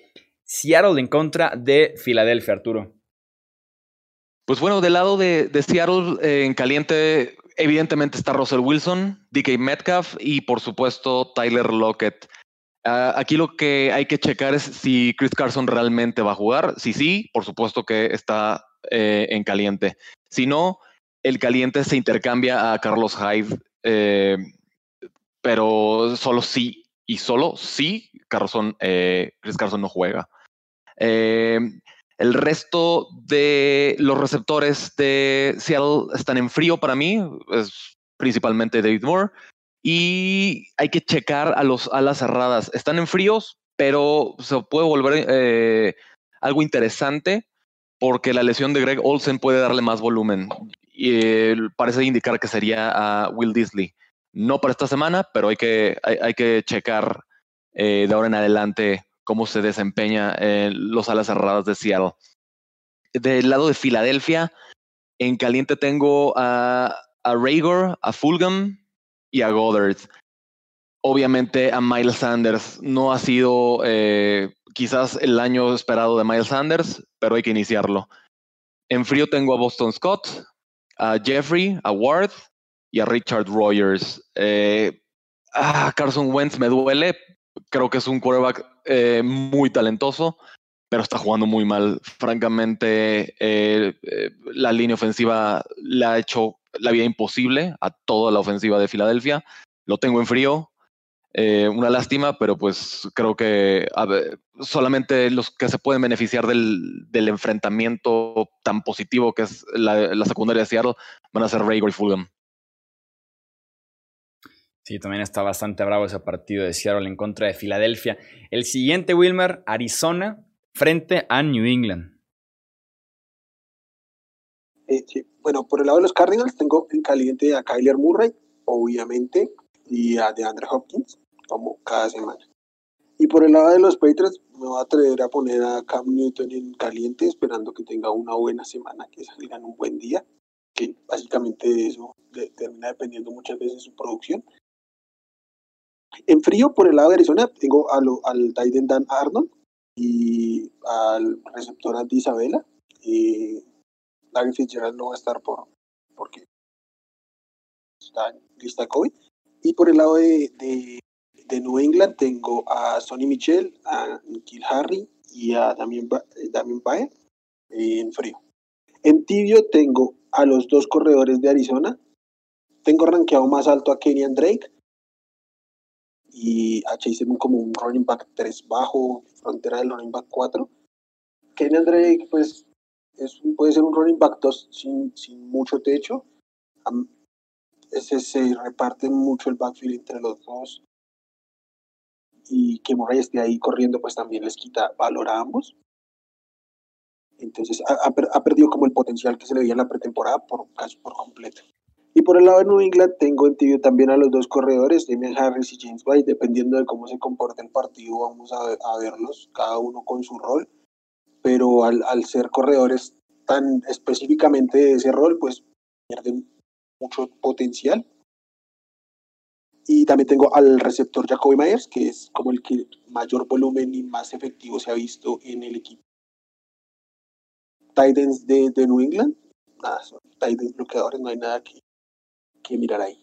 Seattle 0.43 0.99
en 0.99 1.07
contra 1.07 1.53
de 1.55 1.93
Filadelfia, 2.03 2.55
Arturo. 2.55 2.95
Pues 4.45 4.59
bueno, 4.59 4.81
del 4.81 4.93
lado 4.93 5.15
de, 5.15 5.47
Seattle 5.61 6.17
eh, 6.23 6.45
en 6.45 6.55
caliente, 6.55 7.37
evidentemente 7.55 8.17
está 8.17 8.33
Russell 8.33 8.61
Wilson, 8.61 9.27
DK 9.29 9.59
Metcalf 9.59 10.15
y 10.19 10.41
por 10.41 10.59
supuesto 10.59 11.31
Tyler 11.35 11.71
Lockett. 11.71 12.27
Ah, 12.85 13.13
aquí 13.17 13.35
lo 13.35 13.55
que 13.55 13.91
hay 13.93 14.05
que 14.05 14.17
checar 14.17 14.53
es 14.53 14.63
si 14.63 15.13
Chris 15.17 15.31
Carson 15.31 15.67
realmente 15.67 16.21
va 16.21 16.31
a 16.31 16.35
jugar. 16.35 16.75
Si 16.77 16.93
sí, 16.93 17.29
por 17.33 17.43
supuesto 17.43 17.83
que 17.83 18.07
está 18.07 18.65
eh, 18.89 19.27
en 19.29 19.43
caliente. 19.43 19.97
Si 20.29 20.45
no, 20.45 20.79
el 21.23 21.39
caliente 21.39 21.83
se 21.83 21.97
intercambia 21.97 22.71
a 22.71 22.79
Carlos 22.79 23.17
Hyde, 23.17 23.57
eh, 23.83 24.37
pero 25.41 26.15
solo 26.15 26.41
sí 26.41 26.85
y 27.05 27.17
solo 27.17 27.55
sí 27.57 28.09
Carson, 28.29 28.75
eh, 28.79 29.33
Chris 29.41 29.57
Carson 29.57 29.81
no 29.81 29.89
juega. 29.89 30.29
el 30.97 32.33
resto 32.33 33.07
de 33.23 33.95
los 33.99 34.17
receptores 34.17 34.93
de 34.97 35.55
Seattle 35.57 36.13
están 36.13 36.37
en 36.37 36.49
frío 36.49 36.77
para 36.77 36.95
mí, 36.95 37.21
es 37.53 37.97
principalmente 38.17 38.81
David 38.81 39.03
Moore. 39.03 39.29
Y 39.81 40.67
hay 40.77 40.89
que 40.89 41.01
checar 41.01 41.53
a 41.57 41.63
los 41.63 41.89
alas 41.93 42.19
cerradas. 42.19 42.71
Están 42.73 42.99
en 42.99 43.07
fríos, 43.07 43.59
pero 43.75 44.35
se 44.39 44.61
puede 44.61 44.87
volver 44.87 45.25
eh, 45.29 45.95
algo 46.41 46.61
interesante 46.61 47.47
porque 47.99 48.33
la 48.33 48.43
lesión 48.43 48.73
de 48.73 48.81
Greg 48.81 48.99
Olsen 49.03 49.39
puede 49.39 49.59
darle 49.59 49.81
más 49.81 50.01
volumen. 50.01 50.49
Y 50.93 51.55
parece 51.77 52.03
indicar 52.03 52.39
que 52.39 52.47
sería 52.47 52.91
a 52.91 53.29
Will 53.29 53.53
Disley. 53.53 53.93
No 54.31 54.59
para 54.61 54.71
esta 54.71 54.87
semana, 54.87 55.27
pero 55.33 55.49
hay 55.49 55.55
que, 55.55 55.97
hay, 56.03 56.33
que 56.33 56.61
checar 56.65 57.23
eh, 57.73 58.05
de 58.07 58.13
ahora 58.13 58.27
en 58.27 58.35
adelante 58.35 59.05
cómo 59.23 59.45
se 59.45 59.61
desempeña 59.61 60.35
eh, 60.39 60.71
los 60.73 61.09
alas 61.09 61.27
cerradas 61.27 61.65
de 61.65 61.75
Seattle. 61.75 62.13
Del 63.13 63.49
lado 63.49 63.67
de 63.67 63.73
Filadelfia, 63.73 64.51
en 65.19 65.35
caliente 65.35 65.75
tengo 65.75 66.33
a, 66.37 66.95
a 67.23 67.33
Rager, 67.35 67.97
a 68.01 68.13
Fulgham, 68.13 68.78
y 69.31 69.41
a 69.41 69.49
Goddard. 69.49 69.97
Obviamente 71.01 71.71
a 71.71 71.79
Miles 71.79 72.17
Sanders 72.17 72.81
no 72.81 73.13
ha 73.13 73.19
sido 73.19 73.81
eh, 73.85 74.53
quizás 74.73 75.17
el 75.21 75.39
año 75.39 75.73
esperado 75.73 76.17
de 76.17 76.25
Miles 76.25 76.47
Sanders, 76.47 77.05
pero 77.19 77.35
hay 77.35 77.41
que 77.41 77.51
iniciarlo. 77.51 78.09
En 78.89 79.05
frío 79.05 79.27
tengo 79.27 79.53
a 79.53 79.57
Boston 79.57 79.93
Scott, 79.93 80.27
a 80.97 81.17
Jeffrey, 81.23 81.79
a 81.83 81.91
Ward 81.91 82.31
y 82.91 82.99
a 82.99 83.05
Richard 83.05 83.47
Rogers. 83.47 84.21
Eh, 84.35 85.01
ah, 85.53 85.93
Carson 85.95 86.33
Wentz 86.33 86.59
me 86.59 86.67
duele. 86.67 87.15
Creo 87.69 87.89
que 87.89 87.99
es 87.99 88.07
un 88.07 88.19
quarterback 88.19 88.65
eh, 88.85 89.21
muy 89.23 89.69
talentoso, 89.69 90.37
pero 90.89 91.03
está 91.03 91.17
jugando 91.17 91.45
muy 91.45 91.63
mal. 91.63 92.01
Francamente, 92.03 93.35
la 94.53 94.71
línea 94.73 94.95
ofensiva 94.95 95.63
le 95.77 96.05
ha 96.05 96.17
hecho 96.17 96.58
la 96.79 96.91
vida 96.91 97.03
imposible 97.03 97.75
a 97.81 97.91
toda 97.91 98.31
la 98.31 98.39
ofensiva 98.39 98.79
de 98.79 98.87
Filadelfia. 98.87 99.43
Lo 99.85 99.97
tengo 99.97 100.19
en 100.19 100.27
frío. 100.27 100.71
Eh, 101.33 101.69
una 101.69 101.91
lástima, 101.91 102.39
pero 102.39 102.57
pues 102.57 103.07
creo 103.13 103.35
que 103.35 103.87
solamente 104.61 105.29
los 105.29 105.51
que 105.51 105.69
se 105.69 105.77
pueden 105.77 106.01
beneficiar 106.01 106.47
del, 106.47 107.07
enfrentamiento 107.13 108.49
tan 108.63 108.81
positivo 108.81 109.33
que 109.33 109.43
es 109.43 109.63
la, 109.73 110.25
secundaria 110.25 110.63
de 110.63 110.65
Seattle 110.65 110.95
van 111.31 111.43
a 111.43 111.49
ser 111.49 111.61
Ray 111.61 111.81
y 111.85 111.91
Fulham. 111.91 112.29
Sí, 114.83 114.97
también 114.97 115.21
está 115.21 115.43
bastante 115.43 115.83
bravo 115.85 116.05
ese 116.05 116.19
partido 116.19 116.65
de 116.65 116.73
Seattle 116.73 117.07
en 117.07 117.15
contra 117.15 117.45
de 117.45 117.53
Filadelfia. 117.53 118.17
El 118.49 118.63
siguiente, 118.63 119.13
Wilmer, 119.13 119.61
Arizona 119.67 120.43
frente 120.73 121.27
a 121.29 121.43
New 121.43 121.63
England. 121.65 122.18
Eh, 124.89 125.05
bueno, 125.41 125.67
por 125.67 125.81
el 125.81 125.85
lado 125.85 125.99
de 125.99 126.03
los 126.03 126.13
Cardinals 126.13 126.55
tengo 126.55 126.87
en 126.89 127.03
caliente 127.03 127.55
a 127.55 127.61
Kyler 127.61 127.95
Murray, 127.95 128.33
obviamente, 128.65 129.53
y 129.85 130.17
a 130.17 130.33
DeAndre 130.33 130.65
Hopkins, 130.69 131.19
como 131.47 131.77
cada 131.83 132.09
semana. 132.09 132.43
Y 133.19 133.27
por 133.27 133.43
el 133.43 133.51
lado 133.51 133.69
de 133.69 133.79
los 133.79 133.97
Patriots, 133.97 134.41
me 134.53 134.65
voy 134.65 134.79
a 134.79 134.81
atrever 134.81 135.21
a 135.21 135.29
poner 135.29 135.61
a 135.61 135.83
Cam 135.83 136.07
Newton 136.07 136.51
en 136.51 136.73
caliente, 136.73 137.27
esperando 137.27 137.71
que 137.71 137.83
tenga 137.83 138.09
una 138.09 138.33
buena 138.33 138.63
semana, 138.63 139.07
que 139.11 139.23
salga 139.25 139.59
un 139.59 139.77
buen 139.77 139.99
día, 139.99 140.25
que 140.73 140.95
básicamente 141.05 141.87
eso 141.87 142.15
termina 142.55 142.87
dependiendo 142.87 143.29
muchas 143.29 143.59
veces 143.59 143.75
de 143.75 143.81
su 143.81 143.95
producción. 143.95 144.43
En 146.25 146.41
frío, 146.41 146.73
por 146.73 146.87
el 146.87 146.95
lado 146.95 147.09
de 147.09 147.15
Arizona, 147.15 147.47
tengo 147.59 147.85
al 147.93 148.53
Titan 148.55 148.87
Dan 148.87 149.05
Arnold 149.07 149.51
y 149.95 150.71
al 150.83 151.43
receptor 151.53 151.95
Andy 151.95 152.17
Isabela. 152.17 152.65
Eh, 153.05 153.63
Larry 154.31 154.53
Fitzgerald 154.53 154.95
no 154.97 155.07
va 155.07 155.13
a 155.13 155.17
estar 155.17 155.41
por, 155.41 155.67
porque 156.15 156.45
está 158.01 158.33
lista 158.57 158.87
COVID. 158.87 159.11
Y 159.63 159.73
por 159.73 159.89
el 159.89 159.97
lado 159.97 160.15
de, 160.15 160.51
de, 160.57 160.99
de 161.33 161.61
New 161.61 161.79
England 161.79 162.15
tengo 162.15 162.69
a 162.71 163.01
Sonny 163.01 163.27
Michel, 163.27 163.79
a 163.85 164.21
Nikhil 164.25 164.63
Harry 164.69 165.09
y 165.31 165.53
a 165.53 165.73
Damien, 165.73 166.07
Damien 166.51 166.81
Baer 166.83 167.09
en 167.69 168.11
frío. 168.11 168.41
En 169.03 169.25
tibio 169.25 169.65
tengo 169.69 170.15
a 170.31 170.45
los 170.45 170.67
dos 170.67 170.87
corredores 170.87 171.41
de 171.41 171.49
Arizona. 171.49 171.99
Tengo 172.83 173.05
rankeado 173.05 173.47
más 173.47 173.67
alto 173.67 173.91
a 173.91 173.99
Kenyan 173.99 174.35
Drake 174.35 174.71
y 176.31 176.83
a 176.87 176.97
Chase 176.97 177.25
como 177.37 177.57
un 177.57 177.73
running 177.73 178.05
back 178.05 178.27
3 178.35 178.67
bajo, 178.67 179.23
frontera 179.35 179.79
del 179.79 179.89
running 179.89 180.11
back 180.11 180.25
4. 180.29 180.69
Kenyan 181.55 181.85
Drake, 181.85 182.27
pues 182.29 182.65
puede 183.57 183.73
ser 183.73 183.83
un 183.83 183.93
running 183.93 184.19
back 184.19 184.39
2 184.41 184.69
sin, 184.71 185.15
sin 185.15 185.49
mucho 185.49 185.81
techo. 185.81 186.25
ese 187.91 188.19
se 188.19 188.55
reparte 188.55 189.09
mucho 189.09 189.49
el 189.49 189.55
backfield 189.55 189.95
entre 189.95 190.19
los 190.19 190.43
dos. 190.45 190.83
Y 192.51 192.79
que 192.79 192.95
Murray 192.95 193.19
esté 193.19 193.39
ahí 193.39 193.59
corriendo, 193.59 194.01
pues 194.01 194.15
también 194.15 194.43
les 194.43 194.55
quita 194.55 194.91
valor 194.97 195.29
a 195.29 195.39
ambos. 195.39 195.75
Entonces 197.37 197.81
ha, 197.87 198.09
ha, 198.33 198.43
perdido 198.43 198.69
como 198.69 198.85
el 198.85 198.91
potencial 198.91 199.37
que 199.37 199.45
se 199.45 199.53
le 199.53 199.61
veía 199.61 199.73
en 199.73 199.77
la 199.77 199.87
pretemporada 199.87 200.45
por 200.45 200.67
casi 200.73 200.97
por 200.97 201.13
completo. 201.13 201.61
Y 202.13 202.21
por 202.21 202.37
el 202.37 202.45
lado 202.45 202.59
de 202.59 202.65
New 202.65 202.81
England 202.81 203.13
tengo 203.19 203.47
en 203.47 203.55
tibio 203.55 203.79
también 203.79 204.09
a 204.09 204.17
los 204.17 204.31
dos 204.31 204.47
corredores, 204.47 205.07
Damian 205.07 205.37
Harris 205.37 205.71
y 205.71 205.77
James 205.79 206.03
White, 206.05 206.25
dependiendo 206.25 206.77
de 206.77 206.85
cómo 206.85 207.07
se 207.07 207.19
comporte 207.19 207.61
el 207.61 207.69
partido, 207.69 208.19
vamos 208.19 208.51
a, 208.51 208.57
a 208.57 208.99
verlos, 208.99 209.49
cada 209.53 209.77
uno 209.77 210.03
con 210.03 210.23
su 210.23 210.37
rol. 210.37 210.67
Pero 211.41 211.83
al, 211.83 212.03
al 212.03 212.25
ser 212.25 212.49
corredores 212.49 213.15
tan 213.45 213.81
específicamente 213.87 214.77
de 214.77 214.91
ese 214.93 215.11
rol, 215.11 215.37
pues 215.39 215.63
pierden 216.07 216.47
mucho 216.99 217.27
potencial. 217.41 218.05
Y 219.87 220.05
también 220.05 220.27
tengo 220.27 220.53
al 220.53 220.79
receptor 220.79 221.27
Jacoby 221.27 221.55
Myers, 221.55 221.87
que 221.87 222.09
es 222.09 222.29
como 222.31 222.51
el 222.51 222.61
que 222.61 222.85
mayor 223.07 223.47
volumen 223.47 223.93
y 223.95 224.03
más 224.03 224.33
efectivo 224.33 224.79
se 224.79 224.91
ha 224.91 224.93
visto 224.93 225.39
en 225.43 225.63
el 225.63 225.75
equipo. 225.75 226.03
Titans 227.95 228.45
de, 228.45 228.69
de 228.69 228.85
New 228.85 228.99
England, 228.99 229.35
nada, 229.81 230.03
son 230.03 230.19
Titans 230.39 230.75
bloqueadores, 230.75 231.19
no 231.19 231.29
hay 231.29 231.37
nada 231.37 231.63
que, 231.63 231.79
que 232.63 232.77
mirar 232.77 233.01
ahí. 233.01 233.19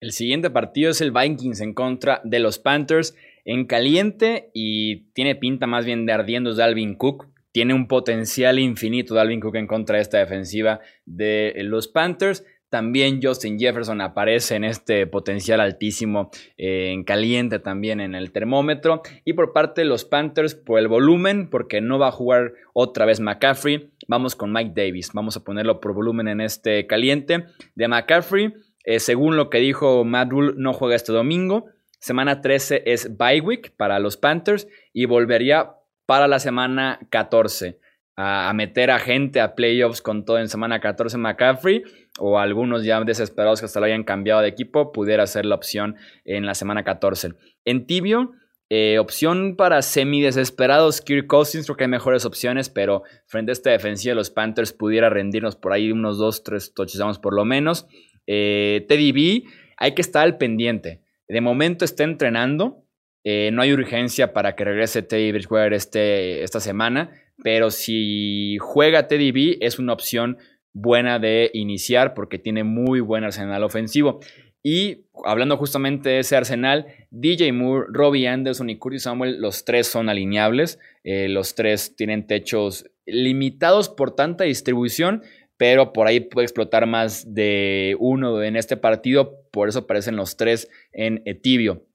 El 0.00 0.12
siguiente 0.12 0.50
partido 0.50 0.90
es 0.90 1.00
el 1.00 1.12
Vikings 1.12 1.60
en 1.60 1.74
contra 1.74 2.20
de 2.24 2.38
los 2.38 2.58
Panthers 2.58 3.14
en 3.44 3.66
caliente 3.66 4.50
y 4.54 5.10
tiene 5.12 5.34
pinta 5.34 5.66
más 5.66 5.84
bien 5.84 6.06
de 6.06 6.12
ardiendo 6.12 6.54
de 6.54 6.62
Alvin 6.62 6.94
Cook 6.96 7.28
tiene 7.54 7.72
un 7.72 7.86
potencial 7.86 8.58
infinito 8.58 9.14
Dalvin 9.14 9.38
Cook 9.38 9.54
en 9.54 9.68
contra 9.68 9.94
de 9.94 10.02
esta 10.02 10.18
defensiva 10.18 10.80
de 11.06 11.54
los 11.62 11.86
Panthers. 11.86 12.44
También 12.68 13.20
Justin 13.22 13.60
Jefferson 13.60 14.00
aparece 14.00 14.56
en 14.56 14.64
este 14.64 15.06
potencial 15.06 15.60
altísimo 15.60 16.30
eh, 16.58 16.90
en 16.90 17.04
caliente 17.04 17.60
también 17.60 18.00
en 18.00 18.16
el 18.16 18.32
termómetro. 18.32 19.02
Y 19.24 19.34
por 19.34 19.52
parte 19.52 19.82
de 19.82 19.84
los 19.84 20.04
Panthers, 20.04 20.56
por 20.56 20.80
el 20.80 20.88
volumen, 20.88 21.48
porque 21.48 21.80
no 21.80 22.00
va 22.00 22.08
a 22.08 22.10
jugar 22.10 22.54
otra 22.72 23.06
vez 23.06 23.20
McCaffrey, 23.20 23.88
vamos 24.08 24.34
con 24.34 24.52
Mike 24.52 24.72
Davis. 24.74 25.12
Vamos 25.14 25.36
a 25.36 25.44
ponerlo 25.44 25.78
por 25.78 25.94
volumen 25.94 26.26
en 26.26 26.40
este 26.40 26.88
caliente 26.88 27.44
de 27.76 27.86
McCaffrey. 27.86 28.52
Eh, 28.82 28.98
según 28.98 29.36
lo 29.36 29.48
que 29.48 29.58
dijo 29.58 30.04
Matt 30.04 30.32
no 30.32 30.72
juega 30.72 30.96
este 30.96 31.12
domingo. 31.12 31.66
Semana 32.04 32.42
13 32.42 32.82
es 32.84 33.16
bye 33.16 33.40
week 33.40 33.74
para 33.78 33.98
los 33.98 34.18
Panthers 34.18 34.68
y 34.92 35.06
volvería 35.06 35.70
para 36.04 36.28
la 36.28 36.38
semana 36.38 37.00
14. 37.08 37.78
A, 38.14 38.52
meter 38.54 38.90
a 38.90 38.98
gente 38.98 39.40
a 39.40 39.54
playoffs 39.54 40.02
con 40.02 40.26
todo 40.26 40.38
en 40.38 40.48
semana 40.48 40.80
14 40.80 41.16
McCaffrey 41.16 41.82
o 42.18 42.38
algunos 42.38 42.84
ya 42.84 43.00
desesperados 43.00 43.60
que 43.60 43.64
hasta 43.64 43.80
lo 43.80 43.86
hayan 43.86 44.04
cambiado 44.04 44.42
de 44.42 44.48
equipo 44.48 44.92
pudiera 44.92 45.26
ser 45.26 45.46
la 45.46 45.54
opción 45.54 45.96
en 46.26 46.44
la 46.44 46.54
semana 46.54 46.84
14. 46.84 47.36
En 47.64 47.86
tibio, 47.86 48.32
eh, 48.68 48.98
opción 48.98 49.56
para 49.56 49.80
semi 49.80 50.20
desesperados, 50.20 51.00
Kirk 51.00 51.26
Cousins, 51.26 51.64
creo 51.64 51.78
que 51.78 51.84
hay 51.84 51.90
mejores 51.90 52.26
opciones, 52.26 52.68
pero 52.68 53.04
frente 53.24 53.50
a 53.50 53.54
esta 53.54 53.70
defensiva 53.70 54.10
de 54.10 54.16
los 54.16 54.28
Panthers 54.28 54.74
pudiera 54.74 55.08
rendirnos 55.08 55.56
por 55.56 55.72
ahí 55.72 55.90
unos 55.90 56.18
2-3 56.18 56.74
touchdowns 56.74 57.18
por 57.18 57.34
lo 57.34 57.46
menos. 57.46 57.86
Eh, 58.26 58.84
Teddy 58.90 59.12
B, 59.12 59.44
hay 59.78 59.94
que 59.94 60.02
estar 60.02 60.22
al 60.22 60.36
pendiente. 60.36 61.03
De 61.28 61.40
momento 61.40 61.84
está 61.84 62.04
entrenando, 62.04 62.84
eh, 63.24 63.50
no 63.52 63.62
hay 63.62 63.72
urgencia 63.72 64.32
para 64.32 64.54
que 64.54 64.64
regrese 64.64 65.02
Teddy 65.02 65.32
Bridgewater 65.32 65.72
este, 65.72 66.42
esta 66.42 66.60
semana, 66.60 67.10
pero 67.42 67.70
si 67.70 68.58
juega 68.60 69.08
Teddy 69.08 69.32
B 69.32 69.58
es 69.60 69.78
una 69.78 69.94
opción 69.94 70.38
buena 70.74 71.18
de 71.18 71.50
iniciar 71.54 72.14
porque 72.14 72.38
tiene 72.38 72.64
muy 72.64 73.00
buen 73.00 73.24
arsenal 73.24 73.62
ofensivo. 73.62 74.20
Y 74.66 75.04
hablando 75.24 75.58
justamente 75.58 76.08
de 76.08 76.18
ese 76.20 76.36
arsenal, 76.36 76.86
DJ 77.10 77.52
Moore, 77.52 77.86
Robbie 77.90 78.28
Anderson 78.28 78.70
y 78.70 78.76
Curtis 78.78 79.02
Samuel, 79.02 79.40
los 79.40 79.64
tres 79.64 79.86
son 79.86 80.08
alineables. 80.08 80.78
Eh, 81.04 81.28
los 81.28 81.54
tres 81.54 81.94
tienen 81.96 82.26
techos 82.26 82.90
limitados 83.04 83.90
por 83.90 84.16
tanta 84.16 84.44
distribución, 84.44 85.22
pero 85.56 85.92
por 85.92 86.06
ahí 86.06 86.20
puede 86.20 86.44
explotar 86.44 86.86
más 86.86 87.34
de 87.34 87.96
uno 87.98 88.42
en 88.42 88.56
este 88.56 88.76
partido. 88.76 89.40
Por 89.50 89.68
eso 89.68 89.80
aparecen 89.80 90.16
los 90.16 90.36
tres 90.36 90.68
en 90.92 91.22
tibio. 91.42 91.86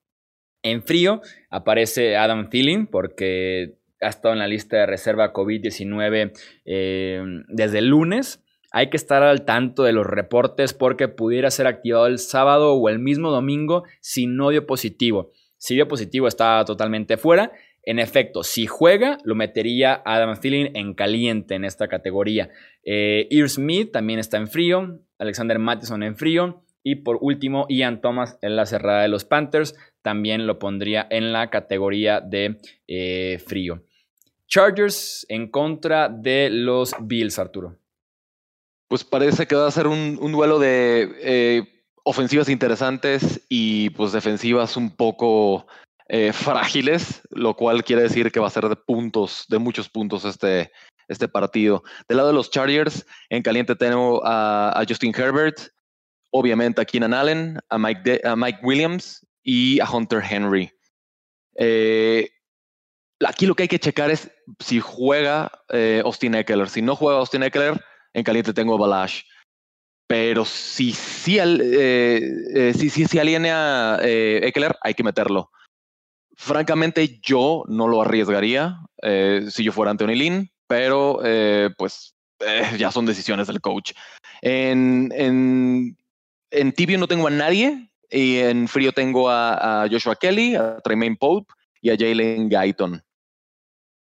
En 0.64 0.84
frío 0.84 1.22
aparece 1.50 2.18
Adam 2.18 2.50
Thielen 2.50 2.88
porque 2.88 3.80
ha 4.02 4.08
estado 4.08 4.34
en 4.34 4.40
la 4.40 4.48
lista 4.48 4.78
de 4.78 4.86
reserva 4.86 5.34
COVID-19 5.34 6.32
eh, 6.66 7.24
desde 7.48 7.80
el 7.80 7.88
lunes. 7.88 8.44
Hay 8.72 8.90
que 8.90 8.98
estar 8.98 9.24
al 9.24 9.46
tanto 9.46 9.84
de 9.84 9.94
los 9.94 10.06
reportes 10.06 10.74
porque 10.74 11.08
pudiera 11.08 11.50
ser 11.50 11.68
activado 11.68 12.08
el 12.08 12.20
sábado 12.20 12.74
o 12.74 12.90
el 12.90 13.00
mismo 13.00 13.32
domingo 13.32 13.84
si 14.00 14.28
no 14.28 14.50
dio 14.50 14.68
positivo. 14.68 15.32
Si 15.58 15.76
dio 15.76 15.88
positivo 15.88 16.28
está 16.28 16.64
totalmente 16.66 17.18
fuera. 17.18 17.52
En 17.90 17.98
efecto, 17.98 18.44
si 18.44 18.68
juega, 18.68 19.18
lo 19.24 19.34
metería 19.34 20.04
Adam 20.06 20.40
Thielen 20.40 20.78
en 20.78 20.94
caliente 20.94 21.56
en 21.56 21.66
esta 21.66 21.88
categoría. 21.88 22.52
Eh, 22.84 23.28
Smith 23.48 23.92
también 23.92 24.20
está 24.20 24.38
en 24.38 24.48
frío. 24.48 25.00
Alexander 25.18 25.58
Matheson 25.58 26.04
en 26.04 26.16
frío. 26.16 26.62
Y 26.84 26.98
por 26.98 27.18
último, 27.20 27.66
Ian 27.68 28.00
Thomas 28.00 28.38
en 28.44 28.56
la 28.56 28.68
cerrada 28.68 29.02
de 29.02 29.08
los 29.08 29.26
Panthers 29.26 29.74
también 30.04 30.46
lo 30.46 30.60
pondría 30.60 31.08
en 31.10 31.34
la 31.34 31.50
categoría 31.50 32.22
de 32.22 32.60
eh, 32.88 33.42
frío. 33.44 33.84
Chargers 34.48 35.26
en 35.28 35.50
contra 35.50 36.10
de 36.10 36.52
los 36.52 36.94
Bills, 37.02 37.40
Arturo. 37.40 37.80
Pues 38.88 39.04
parece 39.04 39.48
que 39.48 39.56
va 39.56 39.66
a 39.66 39.72
ser 39.72 39.88
un, 39.88 40.32
duelo 40.32 40.60
de 40.60 41.10
eh, 41.24 41.64
ofensivas 42.04 42.50
interesantes 42.50 43.48
y 43.50 43.90
pues 43.90 44.12
defensivas 44.12 44.78
un 44.78 44.96
poco 44.96 45.66
eh, 46.10 46.34
frágiles, 46.34 47.22
lo 47.30 47.56
cual 47.56 47.84
quiere 47.84 48.02
decir 48.04 48.32
que 48.32 48.40
va 48.40 48.48
a 48.48 48.52
ser 48.52 48.68
de 48.68 48.76
puntos, 48.76 49.46
de 49.48 49.60
muchos 49.60 49.88
puntos 49.88 50.26
este, 50.26 50.72
este 51.08 51.28
partido. 51.28 51.84
Del 52.08 52.18
lado 52.18 52.30
de 52.30 52.36
los 52.36 52.50
Chargers, 52.50 53.06
en 53.30 53.44
caliente 53.44 53.76
tengo 53.76 54.22
a, 54.26 54.84
Justin 54.88 55.14
Herbert, 55.16 55.60
obviamente 56.32 56.82
a 56.82 56.86
Keenan 56.86 57.14
Allen, 57.14 57.60
a 57.70 57.78
Mike, 57.78 58.60
Williams 58.64 59.26
y 59.44 59.80
a 59.80 59.90
Hunter 59.90 60.24
Henry. 60.28 60.72
Eh, 61.56 62.30
aquí 63.26 63.46
lo 63.46 63.54
que 63.54 63.64
hay 63.64 63.70
que 63.70 63.80
checar 63.80 64.10
es 64.10 64.32
si 64.60 64.80
juega 64.80 65.52
eh, 65.70 66.02
Austin 66.04 66.36
Eckler. 66.36 66.70
Si 66.70 66.82
no 66.82 66.96
juega 66.96 67.20
Austin 67.20 67.44
Eckler, 67.44 67.80
en 68.14 68.24
caliente 68.24 68.54
tengo 68.54 68.76
a 68.76 68.80
Balash. 68.80 69.22
Pero 70.08 70.44
si 70.44 70.92
si, 70.92 71.38
si, 72.74 72.90
si, 72.90 73.20
aliena 73.20 73.96
a 73.96 74.00
Eckler, 74.02 74.76
hay 74.82 74.96
que 74.96 75.04
meterlo. 75.04 75.52
Francamente, 76.42 77.20
yo 77.22 77.66
no 77.68 77.88
lo 77.88 78.02
arriesgaría 78.02 78.80
si 79.50 79.64
yo 79.64 79.74
fuera 79.74 79.92
Anthony 79.92 80.16
Lynn, 80.16 80.50
pero 80.68 81.20
pues 81.78 82.16
ya 82.78 82.92
son 82.92 83.06
decisiones 83.06 83.48
del 83.48 83.60
coach. 83.60 83.92
En, 84.42 85.12
en, 85.14 85.98
en 86.52 86.72
tibio 86.72 86.98
no 86.98 87.08
tengo 87.08 87.28
a 87.28 87.32
nadie, 87.32 87.90
y 88.10 88.38
en 88.38 88.68
frío 88.68 88.92
tengo 88.92 89.30
a, 89.30 89.88
Joshua 89.90 90.16
Kelly, 90.16 90.56
a 90.56 90.80
Tremaine 90.82 91.16
Pope 91.16 91.54
y 91.82 91.92
a 91.92 91.98
Jalen 91.98 92.50
Guyton. 92.50 93.04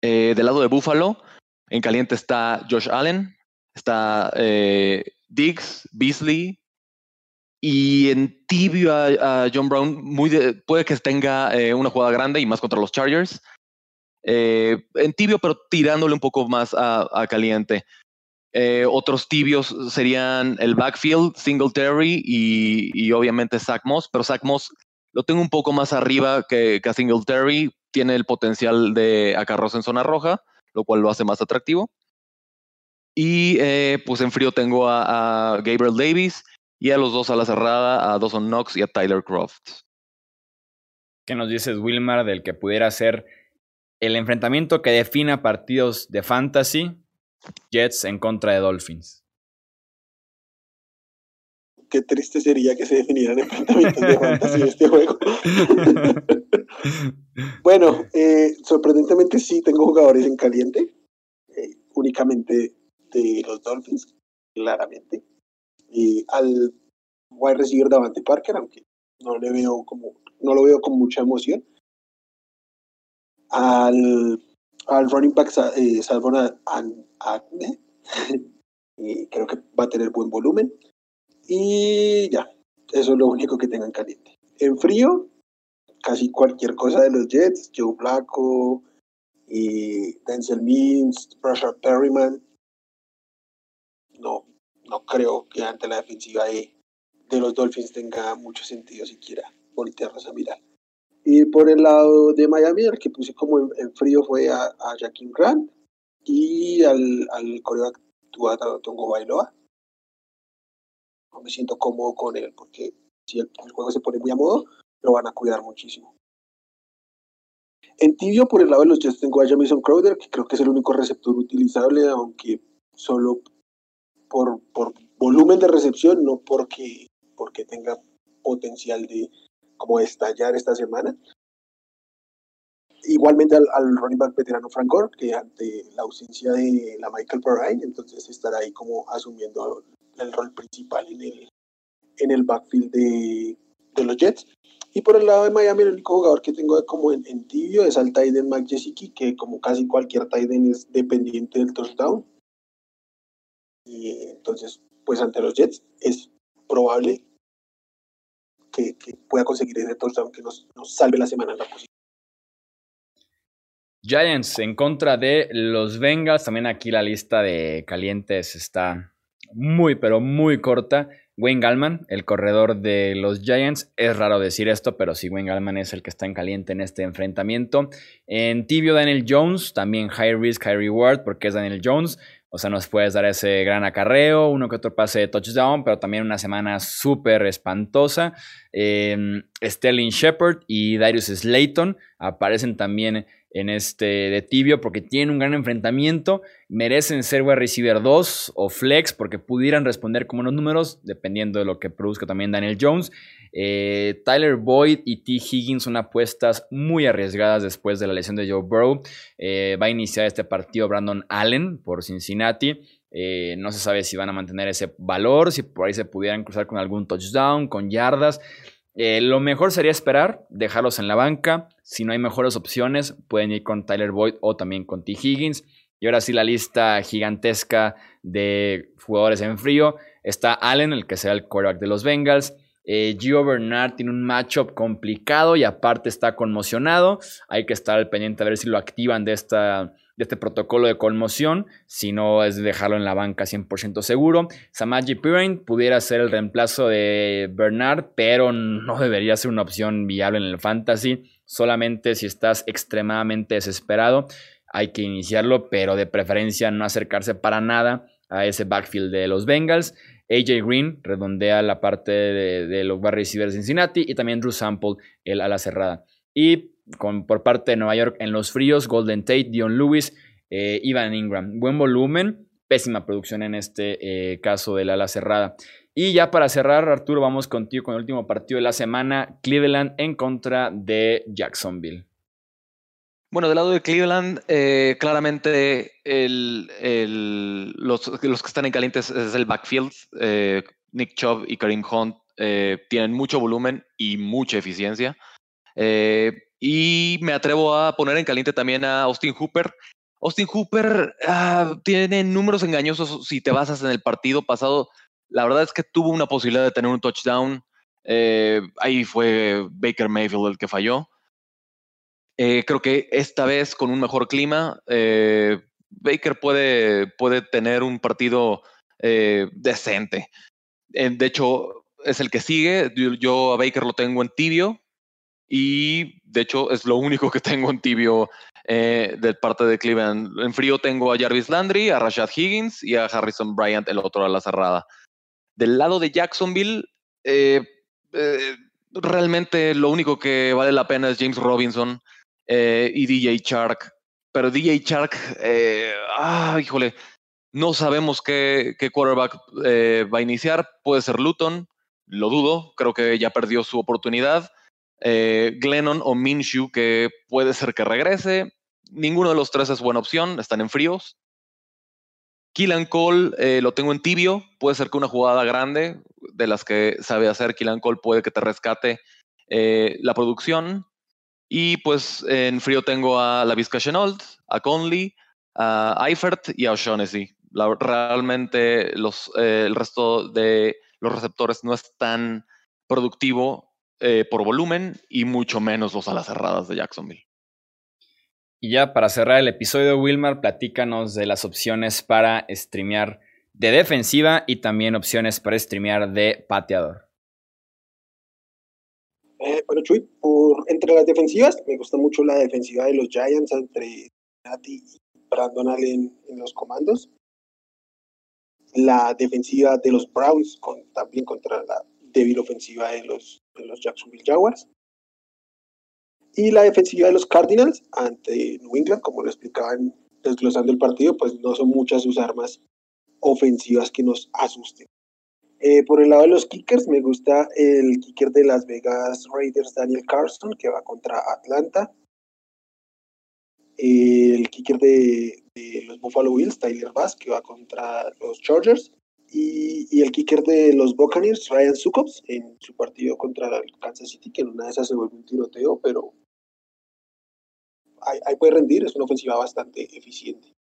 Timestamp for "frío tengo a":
34.32-35.62, 330.54-331.18, 372.62-373.44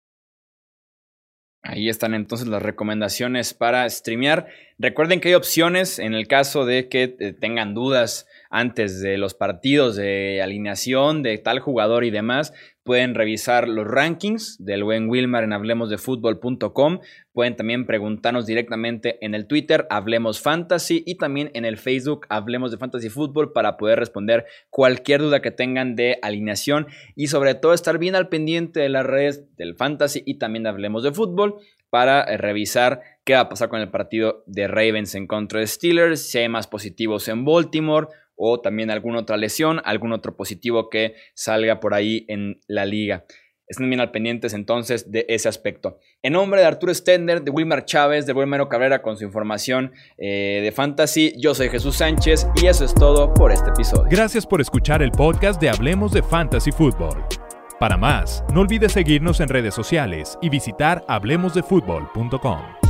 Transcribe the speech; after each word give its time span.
Ahí 1.64 1.88
están 1.88 2.14
entonces 2.14 2.48
las 2.48 2.62
recomendaciones 2.62 3.54
para 3.54 3.90
streamear. 3.90 4.48
Recuerden 4.78 5.22
que 5.22 5.30
hay 5.30 5.34
opciones 5.36 5.98
en 5.98 6.14
el 6.14 6.28
caso 6.28 6.66
de 6.66 6.90
que 6.90 7.16
eh, 7.20 7.34
tengan 7.34 7.74
dudas 7.74 8.28
antes 8.54 9.02
de 9.02 9.18
los 9.18 9.34
partidos 9.34 9.96
de 9.96 10.40
alineación 10.44 11.24
de 11.24 11.40
tal 11.40 11.60
jugador 11.60 12.04
y 12.04 12.12
demás. 12.12 12.54
Pueden 12.84 13.16
revisar 13.16 13.68
los 13.68 13.88
rankings 13.88 14.64
del 14.64 14.84
buen 14.84 15.10
Wilmar 15.10 15.44
en 15.44 15.54
hablemosdefutbol.com. 15.54 17.00
Pueden 17.32 17.56
también 17.56 17.88
preguntarnos 17.88 18.46
directamente 18.46 19.18
en 19.26 19.34
el 19.34 19.48
Twitter 19.48 19.88
Hablemos 19.90 20.40
Fantasy 20.40 21.02
y 21.04 21.16
también 21.16 21.50
en 21.56 21.66
el 21.66 21.78
Facebook 21.78 22.28
Hablemos 22.30 22.70
de 22.70 22.78
Fantasy 22.78 23.10
Fútbol 23.10 23.54
para 23.54 23.76
poder 23.76 23.98
responder 23.98 24.46
cualquier 24.70 25.22
duda 25.22 25.42
que 25.42 25.50
tengan 25.50 25.96
de 25.96 26.20
alineación 26.22 26.86
y 27.16 27.28
sobre 27.28 27.56
todo 27.56 27.74
estar 27.74 27.98
bien 27.98 28.16
al 28.16 28.30
pendiente 28.30 28.82
de 28.82 28.90
las 28.90 29.06
redes 29.06 29.46
del 29.58 29.76
Fantasy 29.76 30.22
y 30.28 30.36
también 30.36 30.68
Hablemos 30.68 31.02
de 31.02 31.12
Fútbol 31.12 31.56
para 31.90 32.24
eh, 32.24 32.38
revisar 32.38 33.02
qué 33.24 33.34
va 33.34 33.42
a 33.42 33.50
pasar 33.50 33.70
con 33.70 33.80
el 33.80 33.90
partido 33.90 34.44
de 34.46 34.68
Ravens 34.68 35.16
en 35.16 35.28
contra 35.28 35.60
de 35.60 35.68
Steelers, 35.68 36.22
si 36.22 36.40
hay 36.40 36.50
más 36.50 36.66
positivos 36.66 37.28
en 37.28 37.46
Baltimore 37.46 38.08
o 38.36 38.62
también 38.62 38.92
alguna 38.92 39.20
otra 39.20 39.38
lesión, 39.38 39.82
algún 39.86 40.14
otro 40.14 40.36
positivo 40.36 40.90
que 40.90 41.16
salga 41.34 41.80
por 41.80 41.94
ahí 41.94 42.26
en 42.28 42.60
la 42.68 42.86
liga. 42.86 43.26
Estén 43.66 43.90
bien 43.90 44.02
al 44.02 44.12
pendientes 44.12 44.54
entonces 44.54 45.12
de 45.12 45.26
ese 45.30 45.48
aspecto. 45.48 45.98
En 46.22 46.34
nombre 46.34 46.62
de 46.62 46.68
Arturo 46.68 46.94
Stender, 46.94 47.42
de 47.44 47.50
Wilmar 47.50 47.86
Chávez, 47.86 48.26
de 48.26 48.34
Wilmero 48.34 48.68
Cabrera 48.68 49.02
con 49.02 49.18
su 49.18 49.24
información 49.24 49.94
eh, 50.18 50.60
de 50.62 50.72
Fantasy, 50.72 51.34
yo 51.40 51.56
soy 51.56 51.70
Jesús 51.70 51.96
Sánchez 51.96 52.48
y 52.62 52.68
eso 52.68 52.84
es 52.84 52.94
todo 52.94 53.34
por 53.34 53.52
este 53.52 53.70
episodio. 53.70 54.08
Gracias 54.10 54.46
por 54.46 54.60
escuchar 54.60 55.02
el 55.02 55.12
podcast 55.12 55.62
de 55.62 55.70
Hablemos 55.70 56.12
de 56.12 56.22
Fantasy 56.22 56.72
Football. 56.72 57.24
Para 57.80 57.98
más, 57.98 58.44
no 58.54 58.62
olvides 58.62 58.92
seguirnos 58.92 59.40
en 59.40 59.50
redes 59.50 59.74
sociales 59.74 60.38
y 60.42 60.50
visitar 60.50 61.04
hablemosdefutbol.com. 61.08 62.83